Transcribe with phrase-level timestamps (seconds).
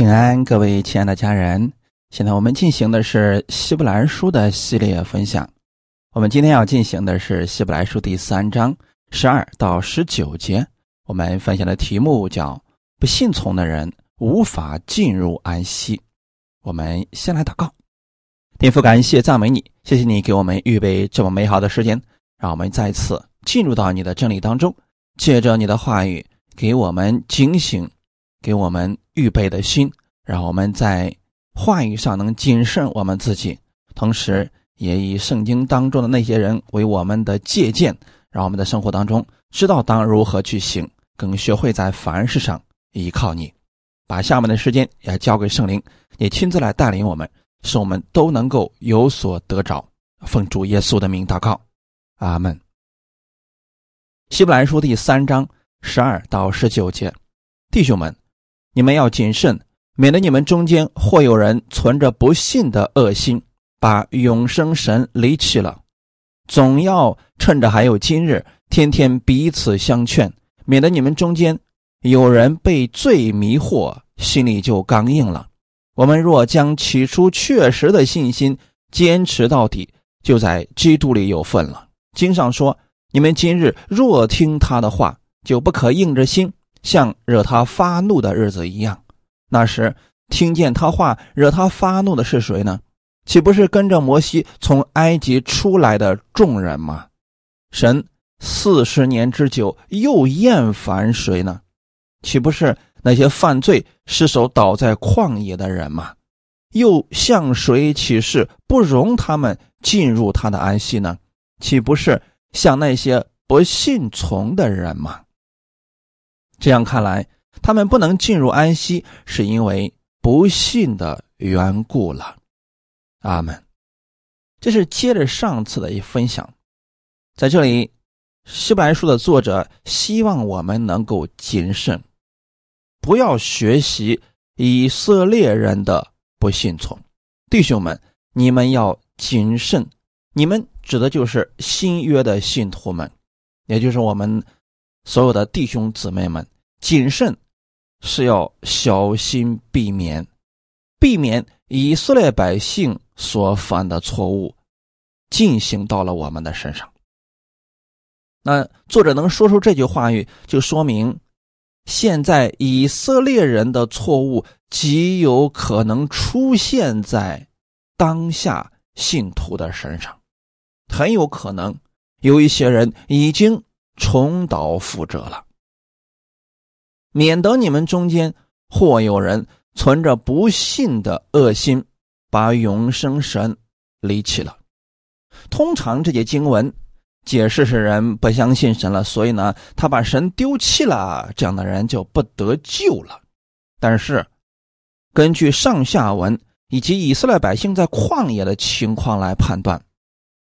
[0.00, 1.70] 平安，各位亲爱的家人，
[2.08, 5.46] 现在我们进行的是希伯来书的系列分享。
[6.14, 8.74] 我们今天要进行的是希伯来书第三章
[9.10, 10.66] 十二到十九节。
[11.06, 12.58] 我们分享的题目叫
[12.98, 16.00] “不信从的人无法进入安息”。
[16.64, 17.70] 我们先来祷告，
[18.58, 22.00] 天父，感谢赞美你，谢谢你给我们预备这么美好的时间，
[22.38, 24.74] 让我们再次进入到你的真理当中，
[25.18, 26.24] 借着你的话语
[26.56, 27.86] 给我们警醒。
[28.42, 29.90] 给我们预备的心，
[30.24, 31.14] 让我们在
[31.54, 33.58] 话语上能谨慎我们自己，
[33.94, 37.96] 同时也以圣经当中的那些人为我们的借鉴，
[38.30, 43.52] 让我们的生活当中知道当如何去行，更学会在凡事上依靠你。
[44.06, 45.82] 把下面的时间也交给圣灵，
[46.18, 47.28] 也亲自来带领我们，
[47.62, 49.84] 使我们都能够有所得着。
[50.26, 51.60] 奉主耶稣的名祷告，
[52.16, 52.58] 阿门。
[54.30, 55.48] 希伯来书第三章
[55.82, 57.12] 十二到十九节，
[57.70, 58.14] 弟兄们。
[58.72, 59.60] 你们要谨慎，
[59.96, 63.42] 免得你们中间或有人存着不信的恶心，
[63.80, 65.80] 把永生神离弃了。
[66.46, 70.32] 总要趁着还有今日，天天彼此相劝，
[70.64, 71.58] 免得你们中间
[72.02, 75.48] 有人被罪迷惑，心里就刚硬了。
[75.96, 78.56] 我们若将起初确实的信心
[78.92, 79.88] 坚持到底，
[80.22, 81.88] 就在基督里有份了。
[82.16, 82.78] 经上说
[83.12, 89.02] ：“你们今日若听他的话，就不可硬着心。”像惹他发怒的日子一样，
[89.48, 89.94] 那时
[90.28, 92.80] 听见他话惹他发怒的是谁呢？
[93.26, 97.06] 岂不是跟着摩西从埃及出来的众人吗？
[97.70, 98.04] 神
[98.40, 101.60] 四十年之久又厌烦谁呢？
[102.22, 106.14] 岂不是那些犯罪失手倒在旷野的人吗？
[106.72, 111.18] 又向谁起誓不容他们进入他的安息呢？
[111.60, 112.20] 岂不是
[112.52, 115.20] 向那些不信从的人吗？
[116.60, 117.26] 这样看来，
[117.62, 122.36] 他们不能进入安息，是因为不信的缘故了。
[123.20, 123.64] 阿门。
[124.60, 126.52] 这是接着上次的一分享，
[127.34, 127.90] 在这里，
[128.44, 131.98] 希伯来书的作者希望我们能够谨慎，
[133.00, 134.20] 不要学习
[134.56, 136.98] 以色列人的不信从。
[137.50, 137.98] 弟兄们，
[138.34, 139.88] 你们要谨慎。
[140.34, 143.10] 你们指的就是新约的信徒们，
[143.66, 144.44] 也就是我们。
[145.06, 146.46] 所有的弟兄姊妹们，
[146.80, 147.36] 谨慎
[148.00, 150.26] 是要小心避免，
[150.98, 154.54] 避免以色列百姓所犯的错误
[155.30, 156.90] 进行到了我们的身上。
[158.42, 161.18] 那作者能说出这句话语，就说明
[161.84, 167.46] 现在以色列人的错误极有可能出现在
[167.96, 170.18] 当下信徒的身上，
[170.88, 171.74] 很有可能
[172.20, 173.62] 有一些人已经。
[173.96, 175.44] 重蹈覆辙了，
[177.12, 178.34] 免得你们中间
[178.68, 181.84] 或有人存着不信的恶心，
[182.30, 183.56] 把永生神
[184.00, 184.56] 离弃了。
[185.48, 186.72] 通常这些经文
[187.24, 193.20] 解释是人不相信神了，所以呢，他把神丢弃了，这样的人就不得救了。
[193.78, 194.26] 但是，
[195.12, 196.38] 根据上下文
[196.68, 199.80] 以及以色列百姓在旷野的情况来判断，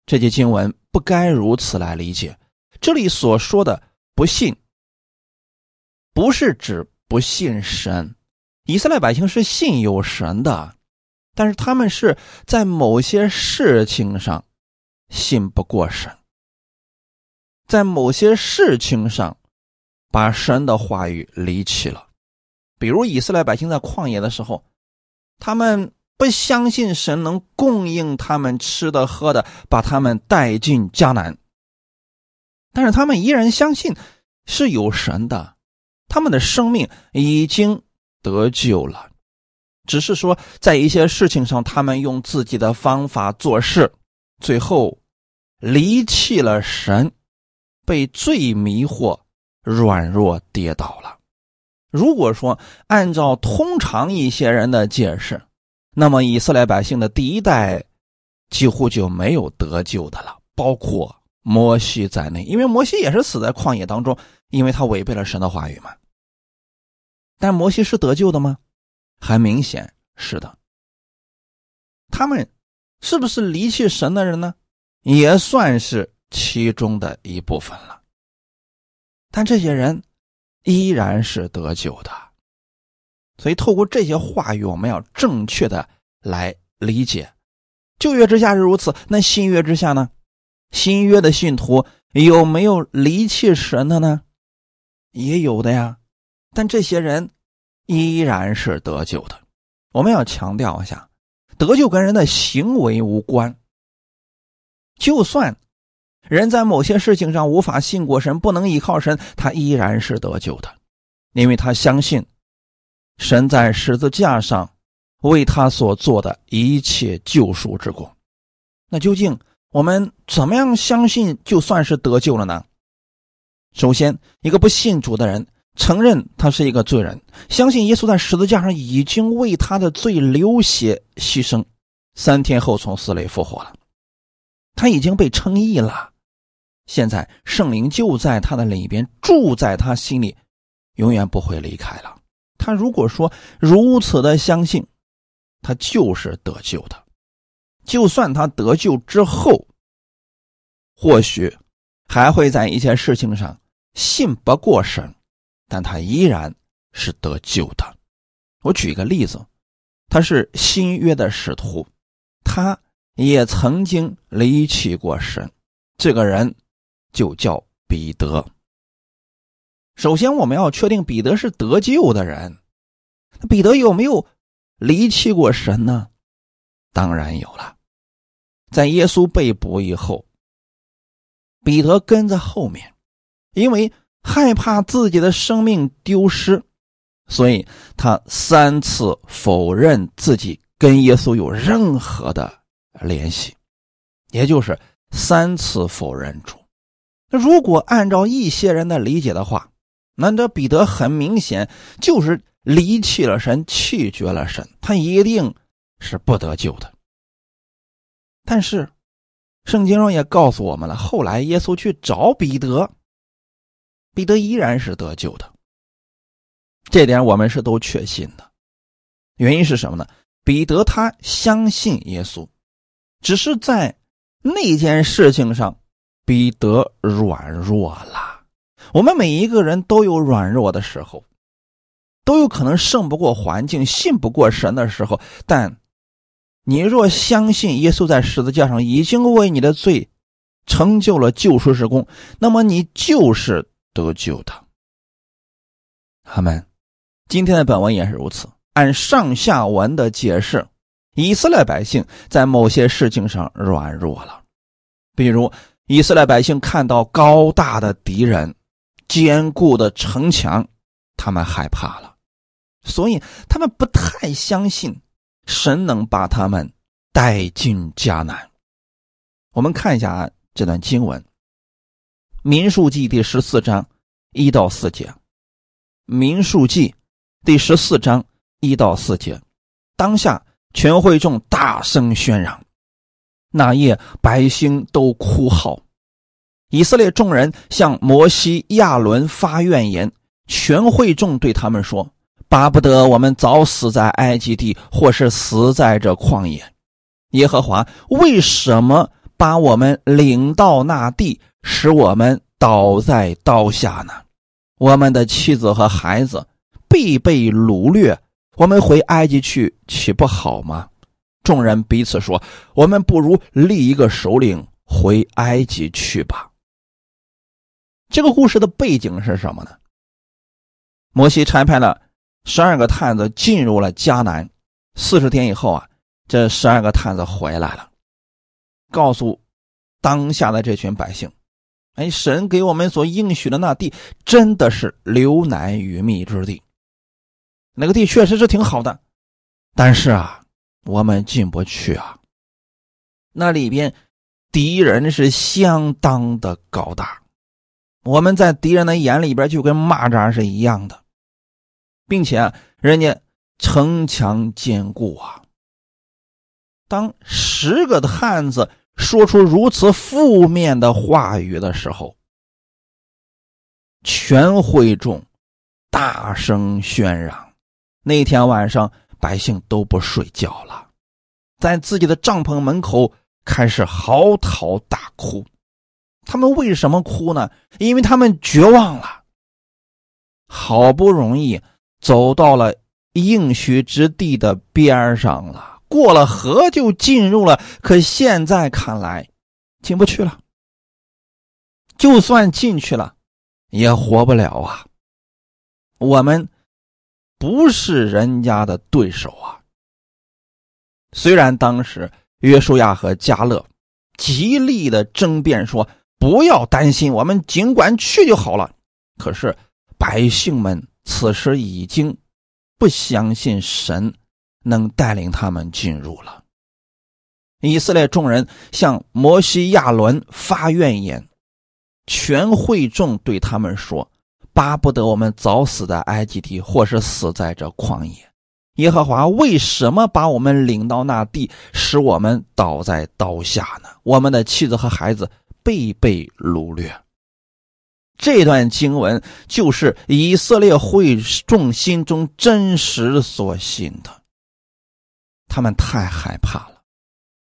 [0.07, 2.37] 这些经文不该如此来理解。
[2.81, 3.83] 这里所说的
[4.15, 4.55] 不信，
[6.17, 8.17] 不是指不信神。
[8.65, 10.75] 以色列百姓是信有神的，
[11.35, 12.17] 但是他们是
[12.47, 14.43] 在某些事情上
[15.11, 16.17] 信不过神，
[17.69, 19.37] 在某些事情上
[20.11, 22.09] 把神的话语离弃了。
[22.79, 24.65] 比如以色列百姓在旷野的时候，
[25.39, 31.37] 他们不相信神能供应他们吃的喝的，把他们带进迦南。
[32.73, 33.95] 但是他们依然相信
[34.47, 35.56] 是有神的，
[36.09, 37.83] 他们的生命已经
[38.23, 39.11] 得救了，
[39.87, 43.93] 只是说在一些事情上，他们用自己的方法做事，
[44.41, 44.99] 最后
[45.59, 47.13] 离弃了神，
[47.85, 49.19] 被罪迷惑，
[49.63, 51.19] 软弱跌倒了。
[51.91, 55.41] 如果说按照通常一些人的解释，
[55.95, 57.85] 那么以色列百姓的第一代
[58.51, 61.15] 几乎就没有得救的了，包括。
[61.49, 64.19] 摩西在内，因为摩西也是死在旷野当中，
[64.51, 65.93] 因为他违背了神的话语嘛。
[67.39, 68.59] 但摩西是得救的吗？
[69.21, 70.59] 很明显是的。
[72.11, 72.49] 他们
[73.01, 74.55] 是不是离弃神的人呢？
[75.03, 78.03] 也算是其中的一部分了。
[79.31, 80.03] 但这些人
[80.65, 82.11] 依然是得救的，
[83.39, 85.89] 所以透过这些话语，我们要正确的
[86.21, 87.33] 来理解。
[87.99, 90.11] 旧约之下是如此，那新约之下呢？
[90.71, 94.23] 新约的信徒有没有离弃神的呢？
[95.13, 95.99] 也有的呀，
[96.57, 97.29] 但这些人
[97.85, 99.39] 依然是得救的。
[99.93, 101.07] 我们要强调一下，
[101.59, 103.55] 得救跟人的行为无关。
[104.99, 105.55] 就算
[106.23, 110.75] 人在某些事情上无法信过神，不能依靠神，他依然是得救的，
[111.35, 112.25] 因为他相信
[113.19, 114.67] 神在十字架上
[115.21, 118.11] 为他所做的一切救赎之功。
[118.89, 119.39] 那究竟
[119.73, 122.65] 我们怎么样相信就算是得救了呢？
[123.75, 125.47] 首先，一个不信主的人
[125.77, 131.65] 承认他是一个罪人，相信耶稣在十字架上已经为他的罪流血牺牲，
[132.15, 133.73] 三天后从死里复活了。
[134.75, 136.11] 他已经被称义了，
[136.87, 140.37] 现在圣灵就在他的里边，住在他心里，
[140.97, 142.17] 永远不会离开了。
[142.59, 144.87] 他如果说如此的相信，
[145.63, 147.05] 他就是得救的。
[147.85, 149.67] 就算他得救之后，
[150.97, 151.57] 或许
[152.09, 153.61] 还会在一些事情上
[153.95, 155.15] 信不过神，
[155.69, 156.55] 但他依然
[156.93, 157.97] 是得救的。
[158.63, 159.45] 我举一个例子，
[160.09, 161.87] 他是新约的使徒，
[162.45, 162.79] 他。
[163.19, 165.51] 也曾经离弃过神，
[165.97, 166.55] 这个人
[167.15, 168.47] 就叫彼得。
[169.95, 172.59] 首先，我们要确定彼得是得救的人。
[173.49, 174.27] 彼得有没有
[174.77, 176.11] 离弃过神呢？
[176.93, 177.79] 当然有了。
[178.71, 180.27] 在耶稣被捕以后，
[181.65, 182.95] 彼得跟在后面，
[183.55, 183.91] 因为
[184.27, 186.61] 害怕自己的生命丢失，
[187.29, 187.65] 所以
[187.97, 192.53] 他三次否认自己跟耶稣有任何的。
[193.03, 193.55] 联系，
[194.31, 194.79] 也就是
[195.11, 196.57] 三次否认主。
[197.29, 199.71] 那如果按照一些人的理解的话，
[200.15, 201.69] 那这彼得很明显
[202.01, 205.55] 就是离弃了神，弃绝了神，他一定
[206.01, 206.91] 是不得救的。
[208.47, 208.89] 但是，
[209.67, 212.91] 圣经上也告诉我们了，后来耶稣去找彼得，
[214.17, 215.53] 彼得依然是得救的。
[216.91, 218.51] 这点我们是都确信的。
[219.37, 220.07] 原因是什么呢？
[220.43, 222.49] 彼得他相信耶稣。
[223.21, 223.95] 只是在
[224.41, 225.79] 那件事情上，
[226.25, 228.41] 彼得软弱了。
[228.95, 231.23] 我们每一个人都有软弱的时候，
[232.25, 235.21] 都有可能胜不过环境、信不过神的时候。
[235.45, 235.79] 但
[236.65, 240.09] 你若相信耶稣在十字架上已经为你的罪
[240.65, 242.09] 成就了救赎之功，
[242.39, 244.53] 那么你就是得救的。
[246.25, 246.65] 阿门。
[247.31, 250.65] 今天的本文也是如此，按上下文的解释。
[251.15, 254.45] 以色列百姓在某些事情上软弱了，
[255.17, 255.51] 比如
[255.87, 258.55] 以色列百姓看到高大的敌人、
[259.09, 260.69] 坚固的城墙，
[261.17, 262.15] 他们害怕了，
[262.85, 263.19] 所以
[263.49, 264.95] 他们不太相信
[265.47, 266.71] 神能把他们
[267.13, 268.51] 带进迦南。
[269.53, 271.19] 我们看一下这段经文，
[272.49, 273.85] 《民数记》第十四章
[274.33, 275.05] 一到四节，
[276.05, 276.91] 《民数记》
[277.45, 278.25] 第十四章
[278.61, 279.41] 一到四节，
[279.97, 280.41] 当下。
[280.73, 282.63] 全会众大声喧嚷，
[283.51, 285.81] 那夜百姓都哭嚎。
[286.69, 290.13] 以色列众人向摩西、亚伦发怨言。
[290.47, 292.09] 全会众对他们说
[292.47, 296.63] ：“巴不得我们早死在埃及地，或是死在这旷野。
[297.31, 304.13] 耶和华为什么把我们领到那地，使我们倒在刀下呢？
[304.79, 306.47] 我们的妻子和孩子
[306.89, 308.17] 必被掳掠。”
[308.57, 310.89] 我们回埃及去岂不好吗？
[311.43, 312.43] 众人彼此说
[312.73, 316.51] ：“我们不如立一个首领回埃及去吧。”
[318.09, 319.73] 这个故事的背景是什么呢？
[321.13, 322.01] 摩西差派了
[322.47, 324.49] 十二个探子进入了迦南，
[324.95, 325.87] 四十天以后啊，
[326.27, 327.91] 这十二个探子回来了，
[328.91, 329.39] 告诉
[330.01, 331.31] 当下的这群百姓
[331.97, 333.93] ：“哎，神给我们所应许的那地，
[334.25, 336.63] 真的是流奶与蜜之地。”
[337.79, 339.01] 那个地确实是挺好的，
[339.75, 340.43] 但是啊，
[340.85, 342.19] 我们进不去啊。
[343.33, 343.93] 那里边
[344.51, 347.23] 敌人是相当的高大，
[348.03, 351.05] 我们在敌人的眼里边就跟蚂蚱是一样的，
[352.07, 352.51] 并且
[352.81, 353.21] 人家
[353.59, 355.43] 城墙坚固啊。
[356.89, 362.17] 当十个的汉子说出如此负面的话语的时候，
[364.03, 365.23] 全会众
[365.91, 367.53] 大声喧嚷。
[368.03, 370.89] 那天晚上，百姓都不睡觉了，
[371.59, 373.13] 在自己的帐篷门口
[373.45, 375.45] 开始嚎啕大哭。
[376.25, 377.51] 他们为什么哭呢？
[377.79, 379.25] 因为他们绝望了。
[380.49, 381.61] 好不容易
[382.01, 382.75] 走到了
[383.13, 389.29] 应许之地的边上了，过了河就进入了，可现在看来
[389.83, 390.39] 进不去了。
[391.97, 393.15] 就算进去了，
[393.71, 394.87] 也活不了啊！
[395.99, 396.49] 我们。
[397.39, 399.61] 不是人家的对手啊。
[401.13, 403.63] 虽然当时约书亚和加勒
[404.17, 405.87] 极力的争辩说
[406.19, 408.75] 不要担心，我们尽管去就好了，
[409.19, 409.55] 可是
[409.99, 412.17] 百姓们此时已经
[412.79, 414.15] 不相信神
[414.67, 416.43] 能带领他们进入了。
[417.61, 421.27] 以色列众人向摩西、亚伦发怨言，
[422.07, 424.11] 全会众对他们说
[424.53, 428.15] ：“巴不得我们早死在埃及地，或是死在这旷野。
[428.75, 433.89] 耶和华为什么把我们领到那地，使我们倒在刀下呢？
[434.03, 435.31] 我们的妻子和孩子
[435.63, 436.95] 被被掳掠。”
[438.19, 444.23] 这段经文就是以色列会众心中真实所信的，
[445.49, 446.83] 他们太害怕了。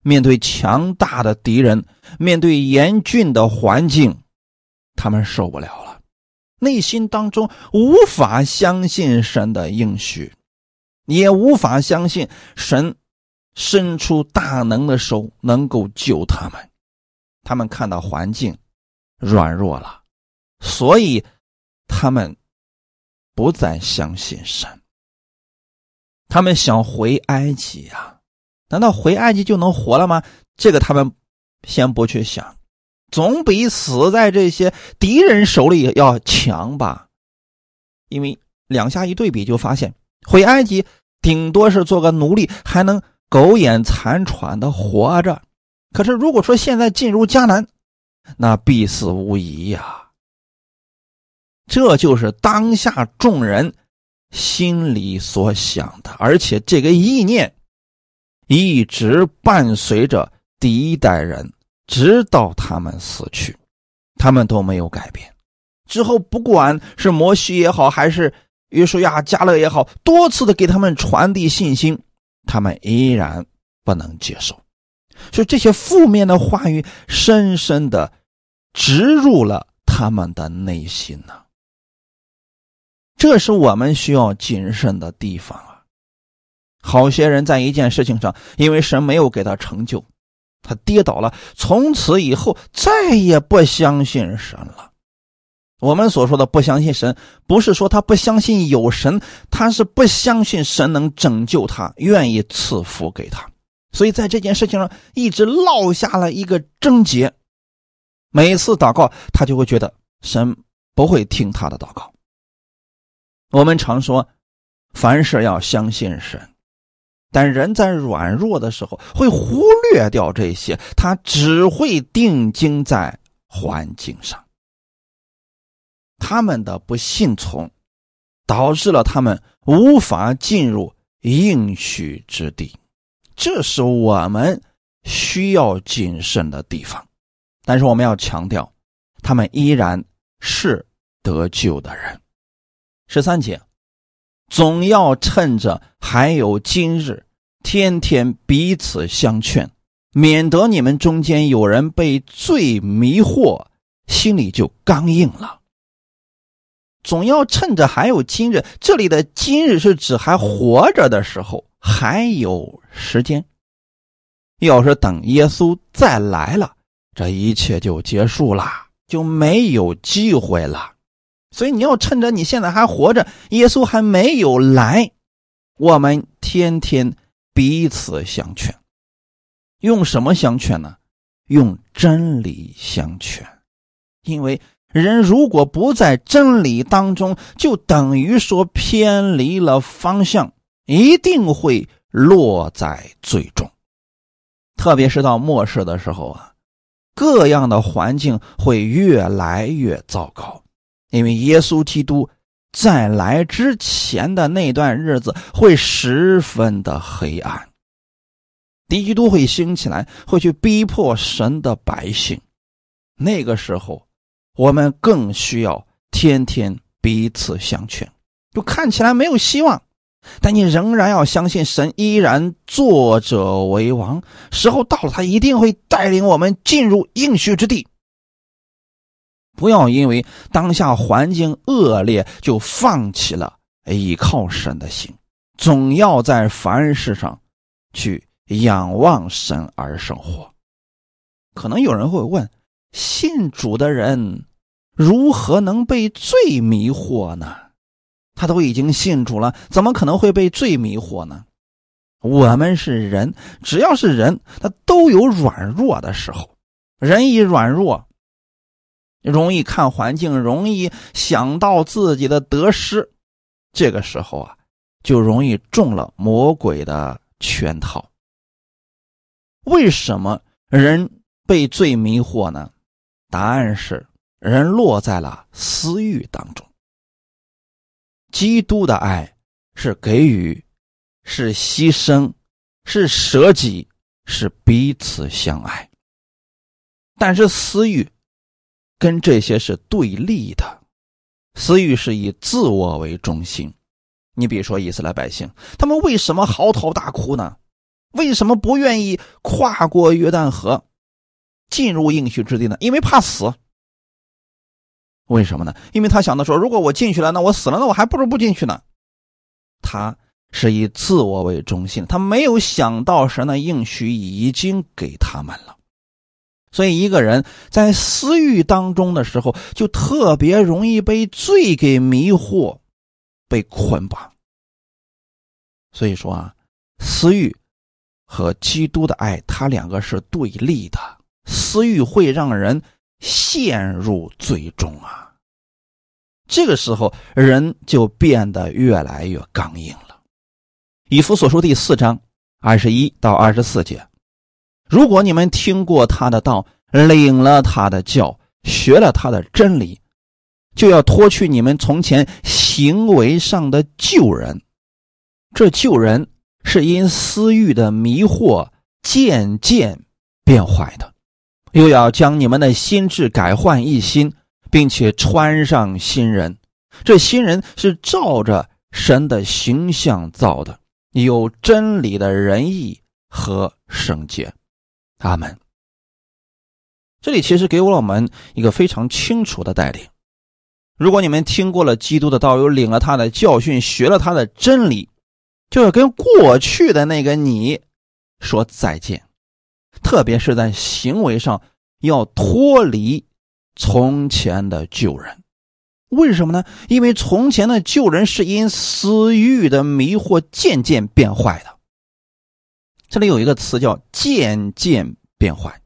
[0.03, 1.85] 面对强大的敌人，
[2.19, 4.23] 面对严峻的环境，
[4.95, 6.01] 他们受不了了，
[6.61, 10.33] 内心当中无法相信神的应许，
[11.07, 12.97] 也无法相信神
[13.55, 16.71] 伸出大能的手能够救他们。
[17.43, 18.57] 他们看到环境
[19.19, 20.03] 软弱了，
[20.61, 21.25] 所以
[21.87, 22.37] 他们
[23.35, 24.78] 不再相信神。
[26.29, 28.17] 他们想回埃及呀。
[28.69, 30.23] 难道回埃及就能活了吗？
[30.57, 31.11] 这个他们
[31.67, 32.57] 先不去想，
[33.11, 37.07] 总比死在这些敌人手里要强吧。
[38.11, 39.95] 因为两下一对比，就发现
[40.27, 40.85] 回埃及
[41.23, 45.41] 顶多是做个奴隶，还能苟延残喘的活着。
[45.95, 47.67] 可是如果说现在进入迦南，
[48.37, 50.11] 那必死无疑呀。
[51.67, 53.75] 这就是当下众人
[54.31, 57.53] 心里所想的，而且这个意念。
[58.47, 61.53] 一直伴随着第一代人，
[61.87, 63.55] 直到他们死去，
[64.17, 65.31] 他们都没有改变。
[65.87, 68.33] 之后，不管是摩西也好，还是
[68.71, 71.99] 约书亚、加勒也好，多次的给他们传递信心，
[72.47, 73.45] 他们依然
[73.85, 74.59] 不能接受。
[75.31, 78.11] 所以，这些负面的话语深深的
[78.73, 81.35] 植入了他们的内心呢。
[83.19, 85.83] 这是我们需要谨慎的地方啊。
[86.81, 90.03] 好些人在一件事情上，因为神没有给他成就，
[90.63, 94.93] 他跌倒了，从此以后再也不相信神了。
[95.81, 97.15] 我们所说的不相信神，
[97.47, 99.21] 不是说他不相信有神，
[99.51, 103.49] 他是不相信神能拯救他，愿意赐福给他。
[103.93, 107.33] 所以在这件事情上一直落下了一个症结。
[108.31, 110.57] 每次祷告，他就会觉得神
[110.95, 112.13] 不会听他的祷告。
[113.51, 114.29] 我们常说，
[114.93, 116.55] 凡事要相信神。
[117.31, 119.63] 但人在软弱的时候会忽
[119.93, 124.43] 略掉这些，他只会定睛在环境上。
[126.19, 127.71] 他们的不信从，
[128.47, 132.75] 导致了他们无法进入应许之地，
[133.37, 134.61] 这是我们
[135.05, 137.07] 需要谨慎的地方。
[137.65, 138.73] 但是我们要强调，
[139.23, 140.03] 他们依然
[140.41, 140.85] 是
[141.23, 142.21] 得救的人。
[143.09, 143.61] 十三节。
[144.49, 147.27] 总要趁着还有今日，
[147.65, 149.69] 天天彼此相劝，
[150.13, 153.67] 免得你们中间有人被罪迷惑，
[154.07, 155.59] 心里就刚硬了。
[157.03, 163.45] 总要趁着还有今日，这里的今日是指还活着的时候，还有时间。
[164.61, 166.75] 要是等耶稣再来了，
[167.15, 168.65] 这一切就结束了，
[169.07, 170.93] 就没有机会了。
[171.51, 175.13] 所以你要趁着你现在还活着，耶稣还没有来，
[175.79, 177.17] 我们天天
[177.55, 178.75] 彼此相劝，
[179.81, 180.97] 用什么相劝呢？
[181.47, 183.47] 用真理相劝。
[184.25, 184.61] 因为
[184.93, 190.53] 人如果不在真理当中，就等于说偏离了方向，
[190.85, 193.71] 一定会落在最终。
[194.77, 196.53] 特别是到末世的时候啊，
[197.15, 200.63] 各样的环境会越来越糟糕。
[201.11, 202.29] 因为耶稣基督
[202.73, 207.69] 在来之前的那段日子会十分的黑暗，
[208.89, 212.41] 敌基督会兴起来，会去逼迫神的百姓。
[213.17, 214.07] 那个时候，
[214.57, 218.11] 我们更需要天天彼此相劝。
[218.53, 219.83] 就看起来没有希望，
[220.41, 224.23] 但你仍然要相信神依然作者为王。
[224.51, 227.87] 时候到了，他一定会带领我们进入应许之地。
[229.59, 235.13] 不要因为当下环境恶劣就放弃了依靠神的心，
[235.59, 237.39] 总要在凡事上
[237.93, 240.49] 去仰望神而生活。
[241.55, 242.49] 可能有人会问：
[242.93, 244.45] 信主的人
[244.95, 247.57] 如何能被罪迷惑呢？
[248.37, 251.45] 他都已经信主了，怎么可能会被罪迷惑呢？
[252.21, 256.49] 我们是人，只要是人，他都有软弱的时候。
[257.01, 258.08] 人一软弱，
[259.23, 263.11] 容易看环境，容易想到自己的得失，
[263.73, 264.57] 这个时候啊，
[265.03, 268.11] 就容易中了魔鬼的圈套。
[269.65, 271.11] 为什么人
[271.47, 272.71] 被罪迷惑呢？
[273.29, 274.07] 答案是
[274.39, 276.67] 人落在了私欲当中。
[278.33, 279.37] 基督的爱
[279.75, 280.65] 是给予，
[281.25, 282.33] 是牺牲，
[282.85, 283.87] 是舍己，
[284.25, 285.91] 是彼此相爱。
[287.17, 288.09] 但是私欲
[288.99, 290.81] 跟这些是对立的，
[291.55, 293.73] 私欲是以自我为中心。
[294.35, 297.57] 你比如说以色列百姓，他们为什么嚎啕大哭呢？
[298.13, 300.85] 为什么不愿意跨过约旦河，
[301.69, 302.77] 进入应许之地呢？
[302.81, 303.53] 因为怕死。
[305.27, 305.75] 为什么呢？
[305.93, 308.81] 因为他想的说，如果我进去了，那我死了，那我还不如不进去呢。
[309.83, 310.17] 他
[310.51, 315.77] 是以自我为中心，他没有想到神的应许已经给他们了。
[316.79, 322.79] 所以，一个人在私欲当中的时候，就特别容易被罪给迷惑，
[323.49, 324.33] 被捆绑。
[325.91, 326.55] 所以说啊，
[327.01, 327.53] 私欲
[328.25, 331.01] 和基督的爱，它两个是对立的。
[331.47, 332.81] 私欲会让人
[333.19, 335.35] 陷入最终啊，
[336.47, 340.21] 这个时候人就变得越来越刚硬了。
[341.11, 342.17] 以弗所书第四章
[342.61, 344.08] 二十一到二十四节。
[344.89, 350.01] 如果你们听过他的道，领了他的教，学了他的真理，
[350.75, 354.63] 就要脱去你们从前行为上的旧人。
[355.55, 356.29] 这旧人
[356.65, 358.69] 是因私欲的迷惑
[359.03, 360.05] 渐渐
[360.45, 361.13] 变坏的，
[361.73, 364.33] 又要将你们的心智改换一新，
[364.71, 366.57] 并且穿上新人。
[367.05, 370.81] 这新人是照着神的形象造的，
[371.13, 374.53] 有真理的仁义和圣洁。
[375.19, 375.59] 阿门。
[377.21, 380.07] 这里其实给我们一个非常清楚的带领：
[380.97, 385.09] 如果你们听过了基督的道，又领了他的教训，学了他的真理，
[385.71, 387.81] 就要跟过去的那个你
[388.41, 389.25] 说再见。
[390.03, 391.61] 特别是在行为上
[392.01, 393.27] 要脱离
[393.75, 395.43] 从前的旧人。
[396.11, 396.65] 为什么呢？
[396.89, 401.78] 因为从前的旧人是因私欲的迷惑渐渐变坏的。
[403.09, 405.81] 这里有一个词叫“渐渐变坏”，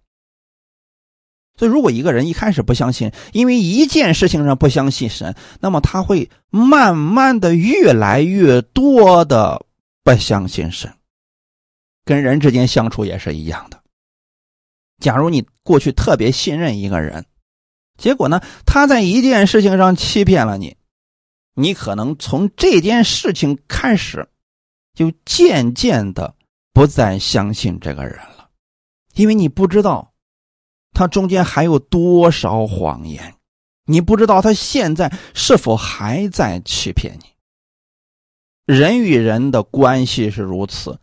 [1.57, 9.65] 所以如果一个人一开始不相信，因为一件事情上不相信神，那么他会慢慢的越来越多的
[10.03, 10.93] 不相信神。
[12.05, 13.81] 跟人之间相处也是一样的。
[14.99, 17.25] 假如你过去特别信任一个人，
[17.97, 20.77] 结果呢，他在一件事情上欺骗了你，
[21.55, 24.29] 你可能从这件事情开始，
[24.95, 26.35] 就渐渐的。
[26.73, 28.49] 不再相信这个人了，
[29.15, 30.15] 因为你不知道
[30.93, 33.35] 他中间还有多少谎言，
[33.85, 37.27] 你不知道他现在是否还在欺骗你。
[38.65, 40.99] 人与人的关系是如此，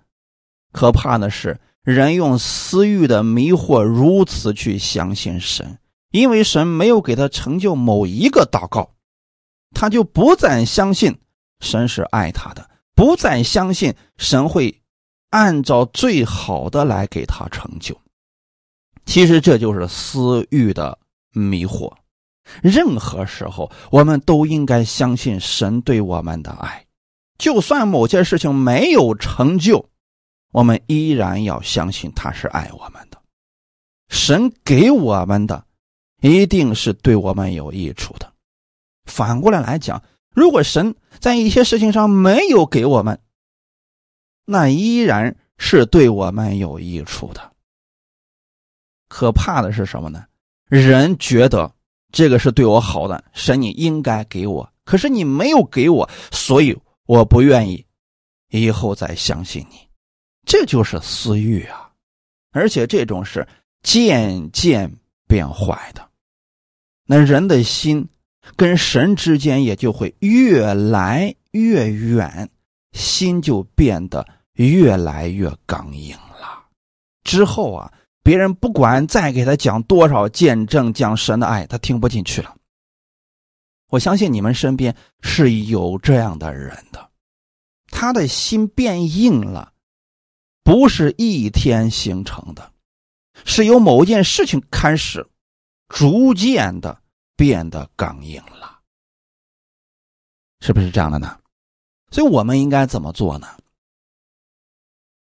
[0.72, 5.78] 可怕的是人用私欲的迷惑如此去相信神，
[6.10, 8.96] 因为神没有给他成就某一个祷告，
[9.76, 11.20] 他就不再相信
[11.60, 14.79] 神是爱他的，不再相信神会。
[15.30, 17.96] 按照最好的来给他成就，
[19.06, 20.98] 其实这就是私欲的
[21.32, 21.92] 迷惑。
[22.64, 26.84] 任何时候，我们都应该相信神对我们的爱，
[27.38, 29.88] 就算某件事情没有成就，
[30.52, 33.20] 我们依然要相信他是爱我们的。
[34.10, 35.64] 神给我们的，
[36.22, 38.34] 一定是对我们有益处的。
[39.06, 40.02] 反过来来讲，
[40.34, 43.20] 如果神在一些事情上没有给我们，
[44.52, 47.52] 那依然是对我们有益处的。
[49.08, 50.26] 可怕的是什么呢？
[50.70, 51.72] 人觉得
[52.12, 57.86] 这个是对我好的，神你应该给我，可是你没有给我，所以我不愿意
[58.50, 59.88] 以后再相信你。
[60.48, 61.92] 这就是私欲啊！
[62.52, 63.48] 而且这种是
[63.84, 64.92] 渐渐
[65.28, 66.10] 变坏的。
[67.06, 68.10] 那人的心
[68.56, 72.50] 跟神之间也就会越来越远，
[72.94, 74.28] 心就变得。
[74.68, 76.66] 越来越刚硬了，
[77.24, 77.94] 之后啊，
[78.24, 82.56] 别人不管再给他讲多少见证，讲神的爱，他听不进去了。
[83.90, 87.10] 我相信你们身边是有这样的人的，
[87.88, 89.74] 他的心变硬了，
[90.64, 92.72] 不是一天形成的，
[93.46, 95.26] 是由某件事情开始，
[95.88, 97.02] 逐渐的
[97.36, 98.80] 变得刚硬了。
[100.60, 101.40] 是不是这样的呢？
[102.12, 103.48] 所以我们应该怎么做呢？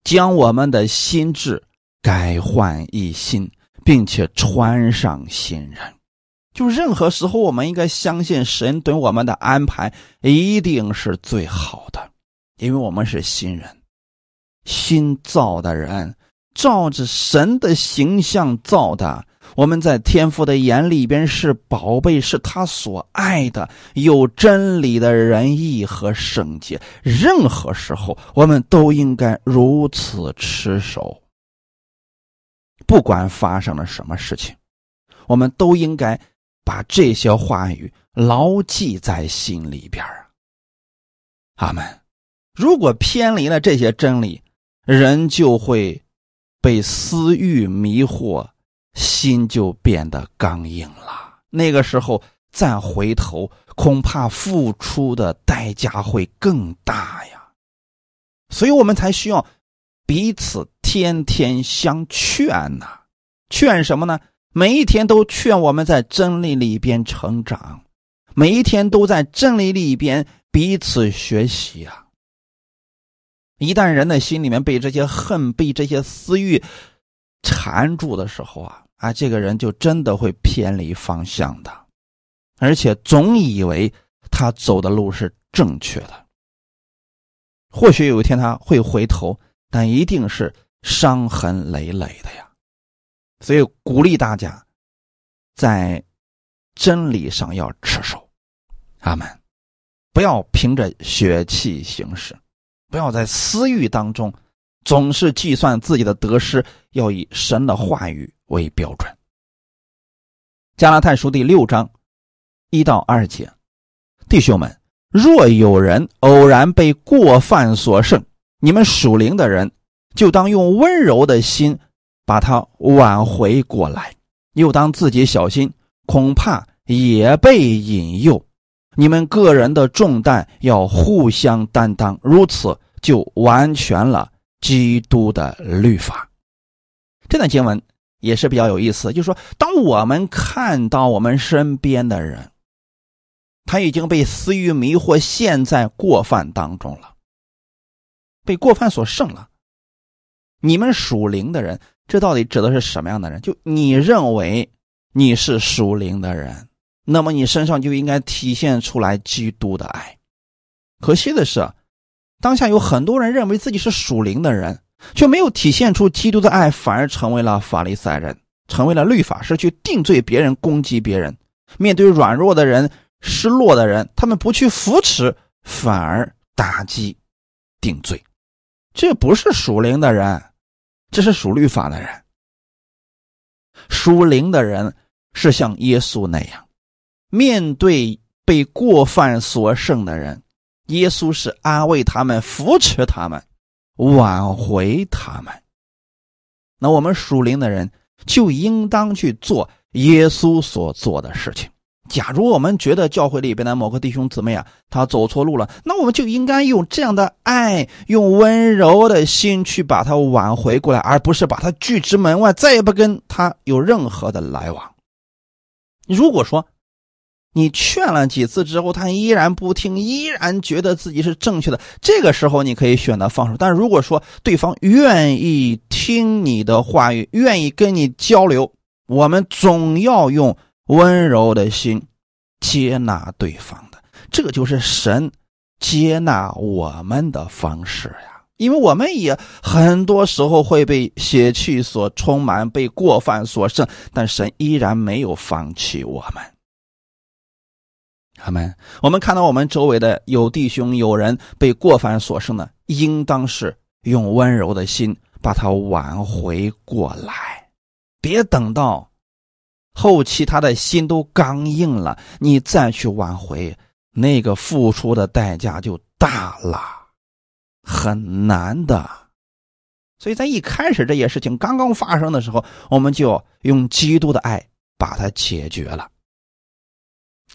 [0.06, 1.62] 将我们的心智
[2.02, 3.52] 改换一新，
[3.84, 5.80] 并且穿上新人。
[6.54, 9.92] 就任何时候，我们应该相信神对我们的安排
[10.22, 12.12] 一定是最好的，
[12.58, 13.68] 因为我们是新人，
[14.64, 16.16] 新造的人，
[16.54, 19.26] 照着神的形象造的。
[19.56, 26.80] 我们在天父的眼里边是宝贝，是他所爱的，有真理的仁义和圣洁。
[27.02, 31.22] 任何时候，我们都应该如此持守。
[32.86, 34.54] 不管发生了什么事情，
[35.28, 36.20] 我们都应该
[36.64, 40.28] 把这些话语牢记在心里边啊
[41.56, 41.84] 阿门。
[42.54, 44.42] 如果偏离了这些真理，
[44.86, 46.04] 人就会
[46.62, 48.48] 被私欲迷惑。
[48.96, 57.50] 心就变得刚硬了，那个时候再回头，恐怕付出的代价会更大呀。
[58.50, 59.46] 所以我们才需要
[60.06, 63.02] 彼此天天相劝呐。
[63.50, 64.18] 劝什么呢？
[64.54, 67.82] 每一天都劝我们在真理里边成长，
[68.34, 72.06] 每一天都在真理里边彼此学习啊。
[73.58, 76.64] 一旦人的心里面被这些恨、被这些私欲
[77.44, 78.85] 缠住的时候啊。
[79.06, 81.72] 啊，这个人就真的会偏离方向的，
[82.58, 83.94] 而且总以为
[84.32, 86.26] 他走的路是正确的。
[87.70, 89.40] 或许有一天他会回头，
[89.70, 92.50] 但一定是伤痕累累的呀。
[93.42, 94.66] 所以鼓励大家
[95.56, 96.04] 在
[96.74, 98.28] 真理上要持守，
[99.02, 99.28] 阿门。
[100.14, 102.36] 不要凭着血气行事，
[102.88, 104.34] 不要在私欲当中
[104.84, 108.34] 总是计算自己的得失，要以神的话语。
[108.48, 109.12] 为标准。
[110.78, 111.90] 加拉太书第六章
[112.70, 113.50] 一到二节，
[114.28, 114.78] 弟兄们，
[115.10, 118.22] 若有人偶然被过犯所胜，
[118.60, 119.72] 你们属灵的人
[120.16, 121.80] 就当用温柔的心
[122.26, 124.14] 把他挽回过来，
[124.54, 125.72] 又当自己小心，
[126.06, 128.46] 恐怕也被引诱。
[128.98, 134.30] 你们个人的重担要互相担当，如此就完全了
[134.60, 136.30] 基督的律法。
[137.30, 137.82] 这段经文。
[138.26, 142.52] 也是比较有意思，就是说，当我们看到我们身边的人，
[143.66, 147.14] 他已经被私欲迷惑，陷在过犯当中了，
[148.44, 149.50] 被过犯所胜了。
[150.62, 153.40] 你们属灵的人，这到底指的是什么样的人？
[153.42, 154.72] 就你认为
[155.14, 156.68] 你是属灵的人，
[157.06, 160.18] 那么你身上就应该体现出来基督的爱。
[161.00, 161.72] 可惜的是，
[162.42, 164.80] 当下有很多人认为自己是属灵的人。
[165.14, 171.36] 却没有体现出基督的爱，反而成为了法利赛人，成为了律法师，去定罪别人、攻击别人。
[171.78, 172.90] 面对软弱的人、
[173.22, 177.18] 失落的人，他们不去扶持，反而打击、
[177.82, 178.24] 定罪。
[178.94, 180.42] 这不是属灵的人，
[181.12, 182.10] 这是属律法的人。
[183.90, 184.96] 属灵的人
[185.34, 186.66] 是像耶稣那样，
[187.30, 190.42] 面对被过犯所胜的人，
[190.88, 193.44] 耶稣是安慰他们、扶持他们。
[193.98, 195.54] 挽回他们，
[196.80, 197.90] 那我们属灵的人
[198.26, 201.70] 就应当去做耶稣所做的事情。
[202.08, 214.92] 假如我们觉得教会里边的某个弟兄姊妹啊，他走错路了，那我们就应该用这样的爱，用温柔的心去把他挽回过来，而不是把他拒之门外，再也不跟他有任何的来往。
[216.08, 216.68] 如果说，
[217.58, 221.80] 你劝了几次之后，他依然不听，依然觉得自己是正确的。
[222.02, 223.56] 这个时候，你可以选择放手。
[223.58, 228.70] 但如果说对方愿意听你的话语，愿意跟你交流，
[229.08, 232.04] 我们总要用温柔的心
[232.60, 233.98] 接纳对方的。
[234.30, 235.32] 这就是神
[235.80, 238.42] 接纳我们的方式呀。
[238.58, 246.44] 因为我们也很多时候会被血气所充满，被过犯所胜，但神依然没有放弃我们。
[248.38, 257.70] 阿们，我们看到我们周围的有弟兄有人被过犯所胜的，应当是用温柔的心把他挽回过来，
[258.22, 259.10] 别等到
[259.94, 263.76] 后期他的心都刚硬了，你再去挽回，
[264.12, 266.82] 那个付出的代价就大了，
[267.84, 269.10] 很难的。
[270.20, 274.62] 所以在一开始这些事情刚刚发生的时候，我们就用基督的爱
[274.98, 276.10] 把它解决了。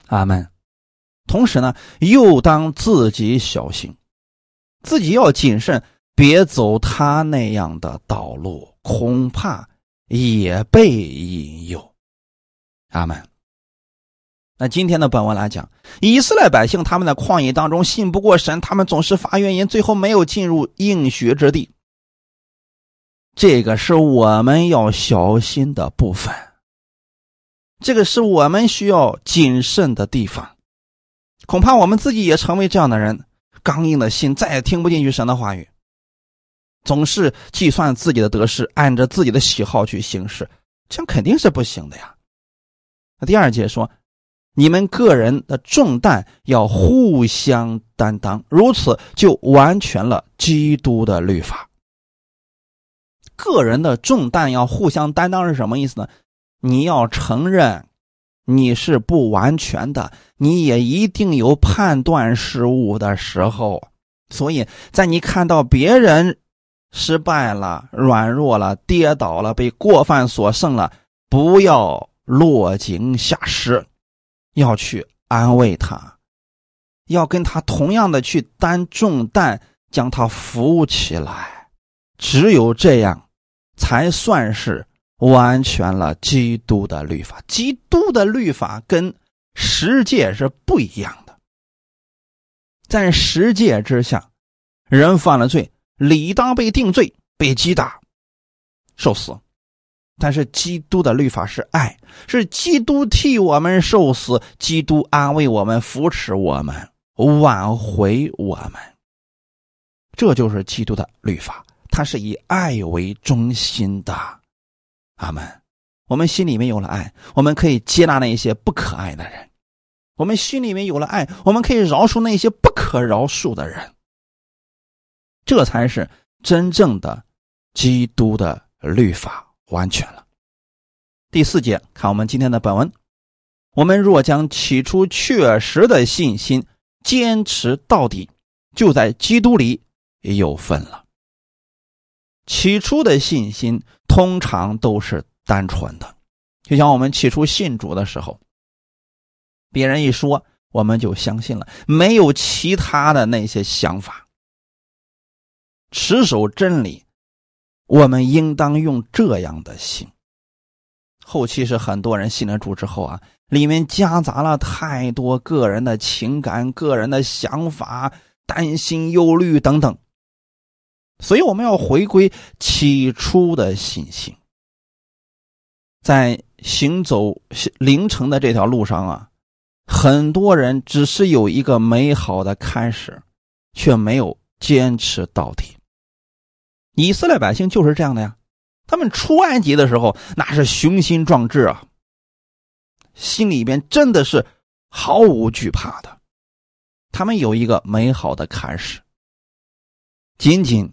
[0.07, 0.47] 阿门。
[1.31, 3.97] 同时呢，又当自己小心，
[4.83, 5.81] 自己要谨慎，
[6.17, 9.69] 别走他那样的道路，恐怕
[10.09, 11.95] 也被引诱。
[12.89, 13.23] 阿门。
[14.59, 21.71] 那今天的本文来讲，以色列百姓他们在旷野当中信不过神，他们总是发怨言，最后没有进入应许之地。
[23.37, 26.35] 这个是我们要小心的部分，
[27.79, 30.57] 这个是我们需要谨慎的地方。
[31.51, 33.25] 恐怕我们自己也成为这样的人，
[33.65, 35.69] 刚硬的心再也听不进去神的话语，
[36.85, 40.49] 总是计算自己的得失，按着自己的喜好去行事，
[40.89, 42.15] 这样肯定是不行的呀。
[43.19, 43.91] 那第二节说。
[44.55, 51.71] 你们个人的重担要互相担当，如此就完全了基督的律法。
[53.37, 56.09] 个人的重担要互相担当是什么意思呢？
[56.61, 57.87] 你要承认
[58.45, 63.83] 你是不完全的，你也一定有判断失误的时候。
[64.31, 66.39] 所以在你看到别人
[66.93, 70.93] 失败了、软弱了、跌倒了、被过犯所胜了，
[71.29, 73.87] 不要落井下石。
[74.55, 76.19] 要去安慰他，
[77.07, 79.61] 要跟他同样的去担重担，
[79.93, 81.69] 将他扶起来。
[82.19, 83.29] 只有这样，
[83.77, 84.85] 才算是
[85.21, 87.41] 完全了基督的律法。
[87.47, 89.15] 基督的律法跟
[89.55, 91.39] 十诫是不一样的。
[92.89, 94.31] 在十诫之下，
[94.89, 98.01] 人犯了罪，理当被定罪、被击打、
[98.97, 99.39] 受死。
[100.19, 106.91] 但是基督的律法是爱，是基督替我们受死，基督安慰我们、扶持我们、
[107.41, 108.75] 挽回我们。
[110.13, 114.40] 这就是基督的律法，它是以爱为中心的。
[115.21, 115.63] 阿门。
[116.09, 119.49] 我们心里面有了爱，我们可以接纳那些不可爱的人；
[120.17, 123.95] 我们心里面有了爱，我们可以饶恕那些不可饶恕的人。
[125.45, 126.11] 这才是
[126.43, 127.25] 真正的
[127.75, 129.47] 基督的律法。
[129.71, 130.27] 完全了。
[131.31, 132.91] 第四节，看我们今天的本文。
[133.77, 136.67] 我们若将起初确实的信心
[137.05, 138.29] 坚持到底，
[138.75, 139.81] 就在基督里
[140.23, 141.05] 有份了。
[142.51, 146.17] 起初的信心通常都是单纯的，
[146.65, 148.41] 就像我们起初信主的时候，
[149.71, 154.27] 别人一说，我们就相信了，没有其他的那些想法，
[155.93, 157.05] 持守真理。
[157.87, 160.09] 我们应当用这样的心。
[161.25, 168.13] 后期是很多人信了主之后啊，里面夹杂了太多个人的情感、个人的想法、
[168.45, 169.97] 担心、忧虑等等，
[171.21, 174.35] 所以我们要回归起初的信心。
[176.03, 177.41] 在行走
[177.79, 179.31] 凌晨的这条路上啊，
[179.87, 183.23] 很多人只是有一个美好的开始，
[183.75, 185.77] 却没有坚持到底。
[186.95, 188.37] 以色列百姓就是这样的呀，
[188.87, 191.87] 他们出埃及的时候那是雄心壮志啊，
[193.15, 194.45] 心里边真的是
[194.89, 196.19] 毫无惧怕的。
[197.13, 199.01] 他们有一个美好的开始，
[200.39, 200.91] 仅仅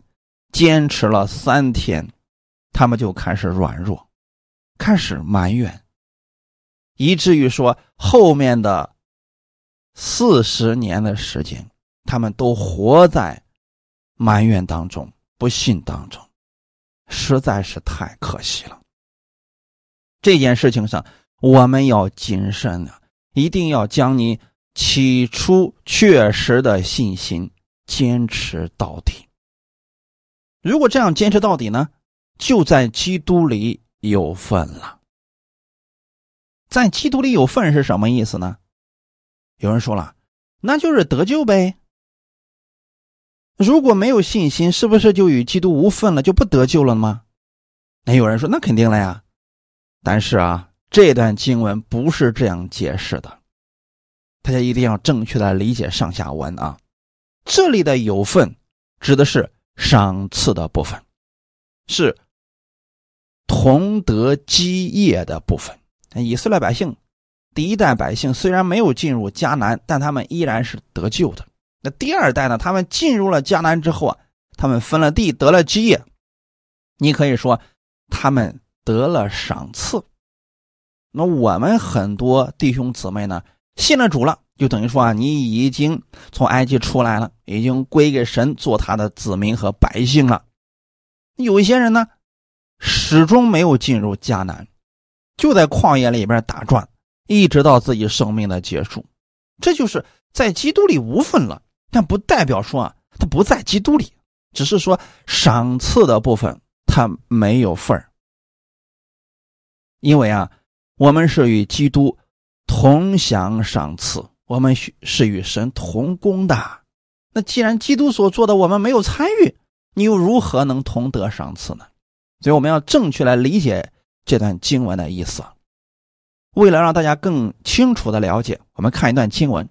[0.57, 2.11] 坚持了三天，
[2.73, 4.09] 他们就开始软弱，
[4.79, 5.83] 开始埋怨，
[6.95, 8.95] 以至于说后面的
[9.93, 11.69] 四十年的时间，
[12.05, 13.39] 他们都活在
[14.15, 15.07] 埋怨当中。
[15.37, 16.19] 不信当中，
[17.07, 18.81] 实在是太可惜了。
[20.23, 21.05] 这件事情上，
[21.39, 23.03] 我们要谨慎的，
[23.35, 24.39] 一定要将你
[24.73, 27.51] 起初确实的信心
[27.85, 29.26] 坚持到底。
[30.67, 31.89] 如果这样坚持到底呢，
[32.37, 34.99] 就在基督里有份了。
[36.67, 38.57] 在基督里有份是什么意思呢？
[39.57, 40.15] 有人说了，
[40.59, 41.77] 那就是得救呗。
[43.55, 47.23] 如果没有信心，是不是就与基督无份了，就不得救了吗？
[48.03, 49.23] 那有人说，那肯定了呀。
[50.03, 53.39] 但是啊，这段经文不是这样解释的，
[54.41, 56.77] 大家一定要正确的理解上下文啊。
[57.45, 58.55] 这里的有份
[58.99, 61.01] 指的是赏赐的部分，
[61.87, 62.17] 是
[63.45, 65.79] 同得基业的部分。
[66.15, 66.97] 以色列百姓，
[67.53, 71.45] 第一代百姓虽然没有进入迦南，但他们依然是得救的。
[71.81, 72.57] 那第二代呢？
[72.57, 74.17] 他们进入了迦南之后啊，
[74.57, 76.03] 他们分了地，得了基业。
[76.97, 77.61] 你可以说，
[78.09, 80.03] 他们得了赏赐。
[81.11, 83.43] 那我们很多弟兄姊妹呢，
[83.77, 90.43] 信了主了，就等于说啊，你已经从埃及出来了，已经归给神，做他的子民和百姓了。
[91.35, 92.07] 有一些人呢，
[92.79, 94.67] 始终没有进入迦南，
[95.37, 96.89] 就在旷野里边打转，
[97.27, 99.05] 一直到自己生命的结束。
[99.61, 101.61] 这就是在基督里无份了。
[101.89, 104.11] 但不代表说啊，他不在基督里，
[104.51, 108.11] 只是说赏赐的部分他没有份儿。
[110.01, 110.51] 因为啊，
[110.97, 112.17] 我们是与基督
[112.67, 116.55] 同享赏赐，我们是与神同工的。
[117.33, 119.55] 那既然基督所做的我们没有参与，
[119.95, 121.85] 你又如何能同得赏赐呢？
[122.41, 123.91] 所以我们要正确来理解
[124.25, 125.43] 这段经文的意思。
[126.55, 129.67] 为了让大家更清楚的了解，我们看一段经文：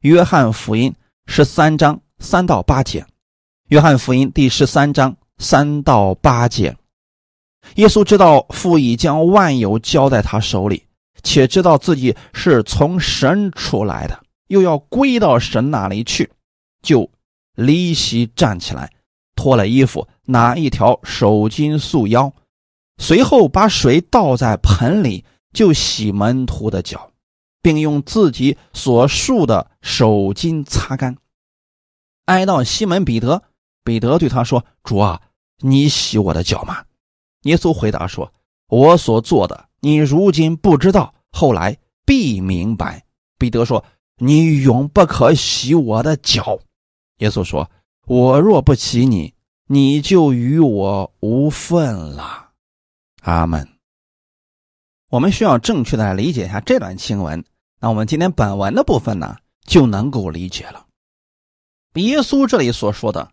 [0.00, 0.94] 约翰福音
[1.26, 3.06] 十三章三到八节。
[3.68, 6.76] 约翰福音第十三章三到八节，
[7.76, 10.84] 耶稣知道父已将万有交在他手里，
[11.22, 16.30] 且知道自己是从神出来的，又要归到神那里去，
[16.82, 17.10] 就
[17.54, 18.92] 离席站起来，
[19.34, 22.32] 脱了衣服，拿一条手巾束腰，
[22.98, 27.12] 随后把水倒在盆里，就洗门徒的脚，
[27.62, 31.16] 并用自己所束的手巾擦干。
[32.26, 33.42] 挨到西门彼得。
[33.84, 35.22] 彼得对他说：“主啊，
[35.60, 36.84] 你洗我的脚吗？”
[37.44, 38.30] 耶稣回答说
[38.68, 43.04] ：“我所做的，你如今不知道，后来必明白。”
[43.38, 43.84] 彼得说
[44.18, 46.58] ：“你永不可洗我的脚。”
[47.18, 47.70] 耶稣说
[48.06, 49.34] ：“我若不洗你，
[49.66, 52.50] 你就与我无份了。”
[53.22, 53.68] 阿门。
[55.10, 57.44] 我们需要正确的理解一下这段经文，
[57.80, 59.36] 那我们今天本文的部分呢，
[59.66, 60.86] 就能够理解了。
[61.94, 63.30] 耶稣这里所说的。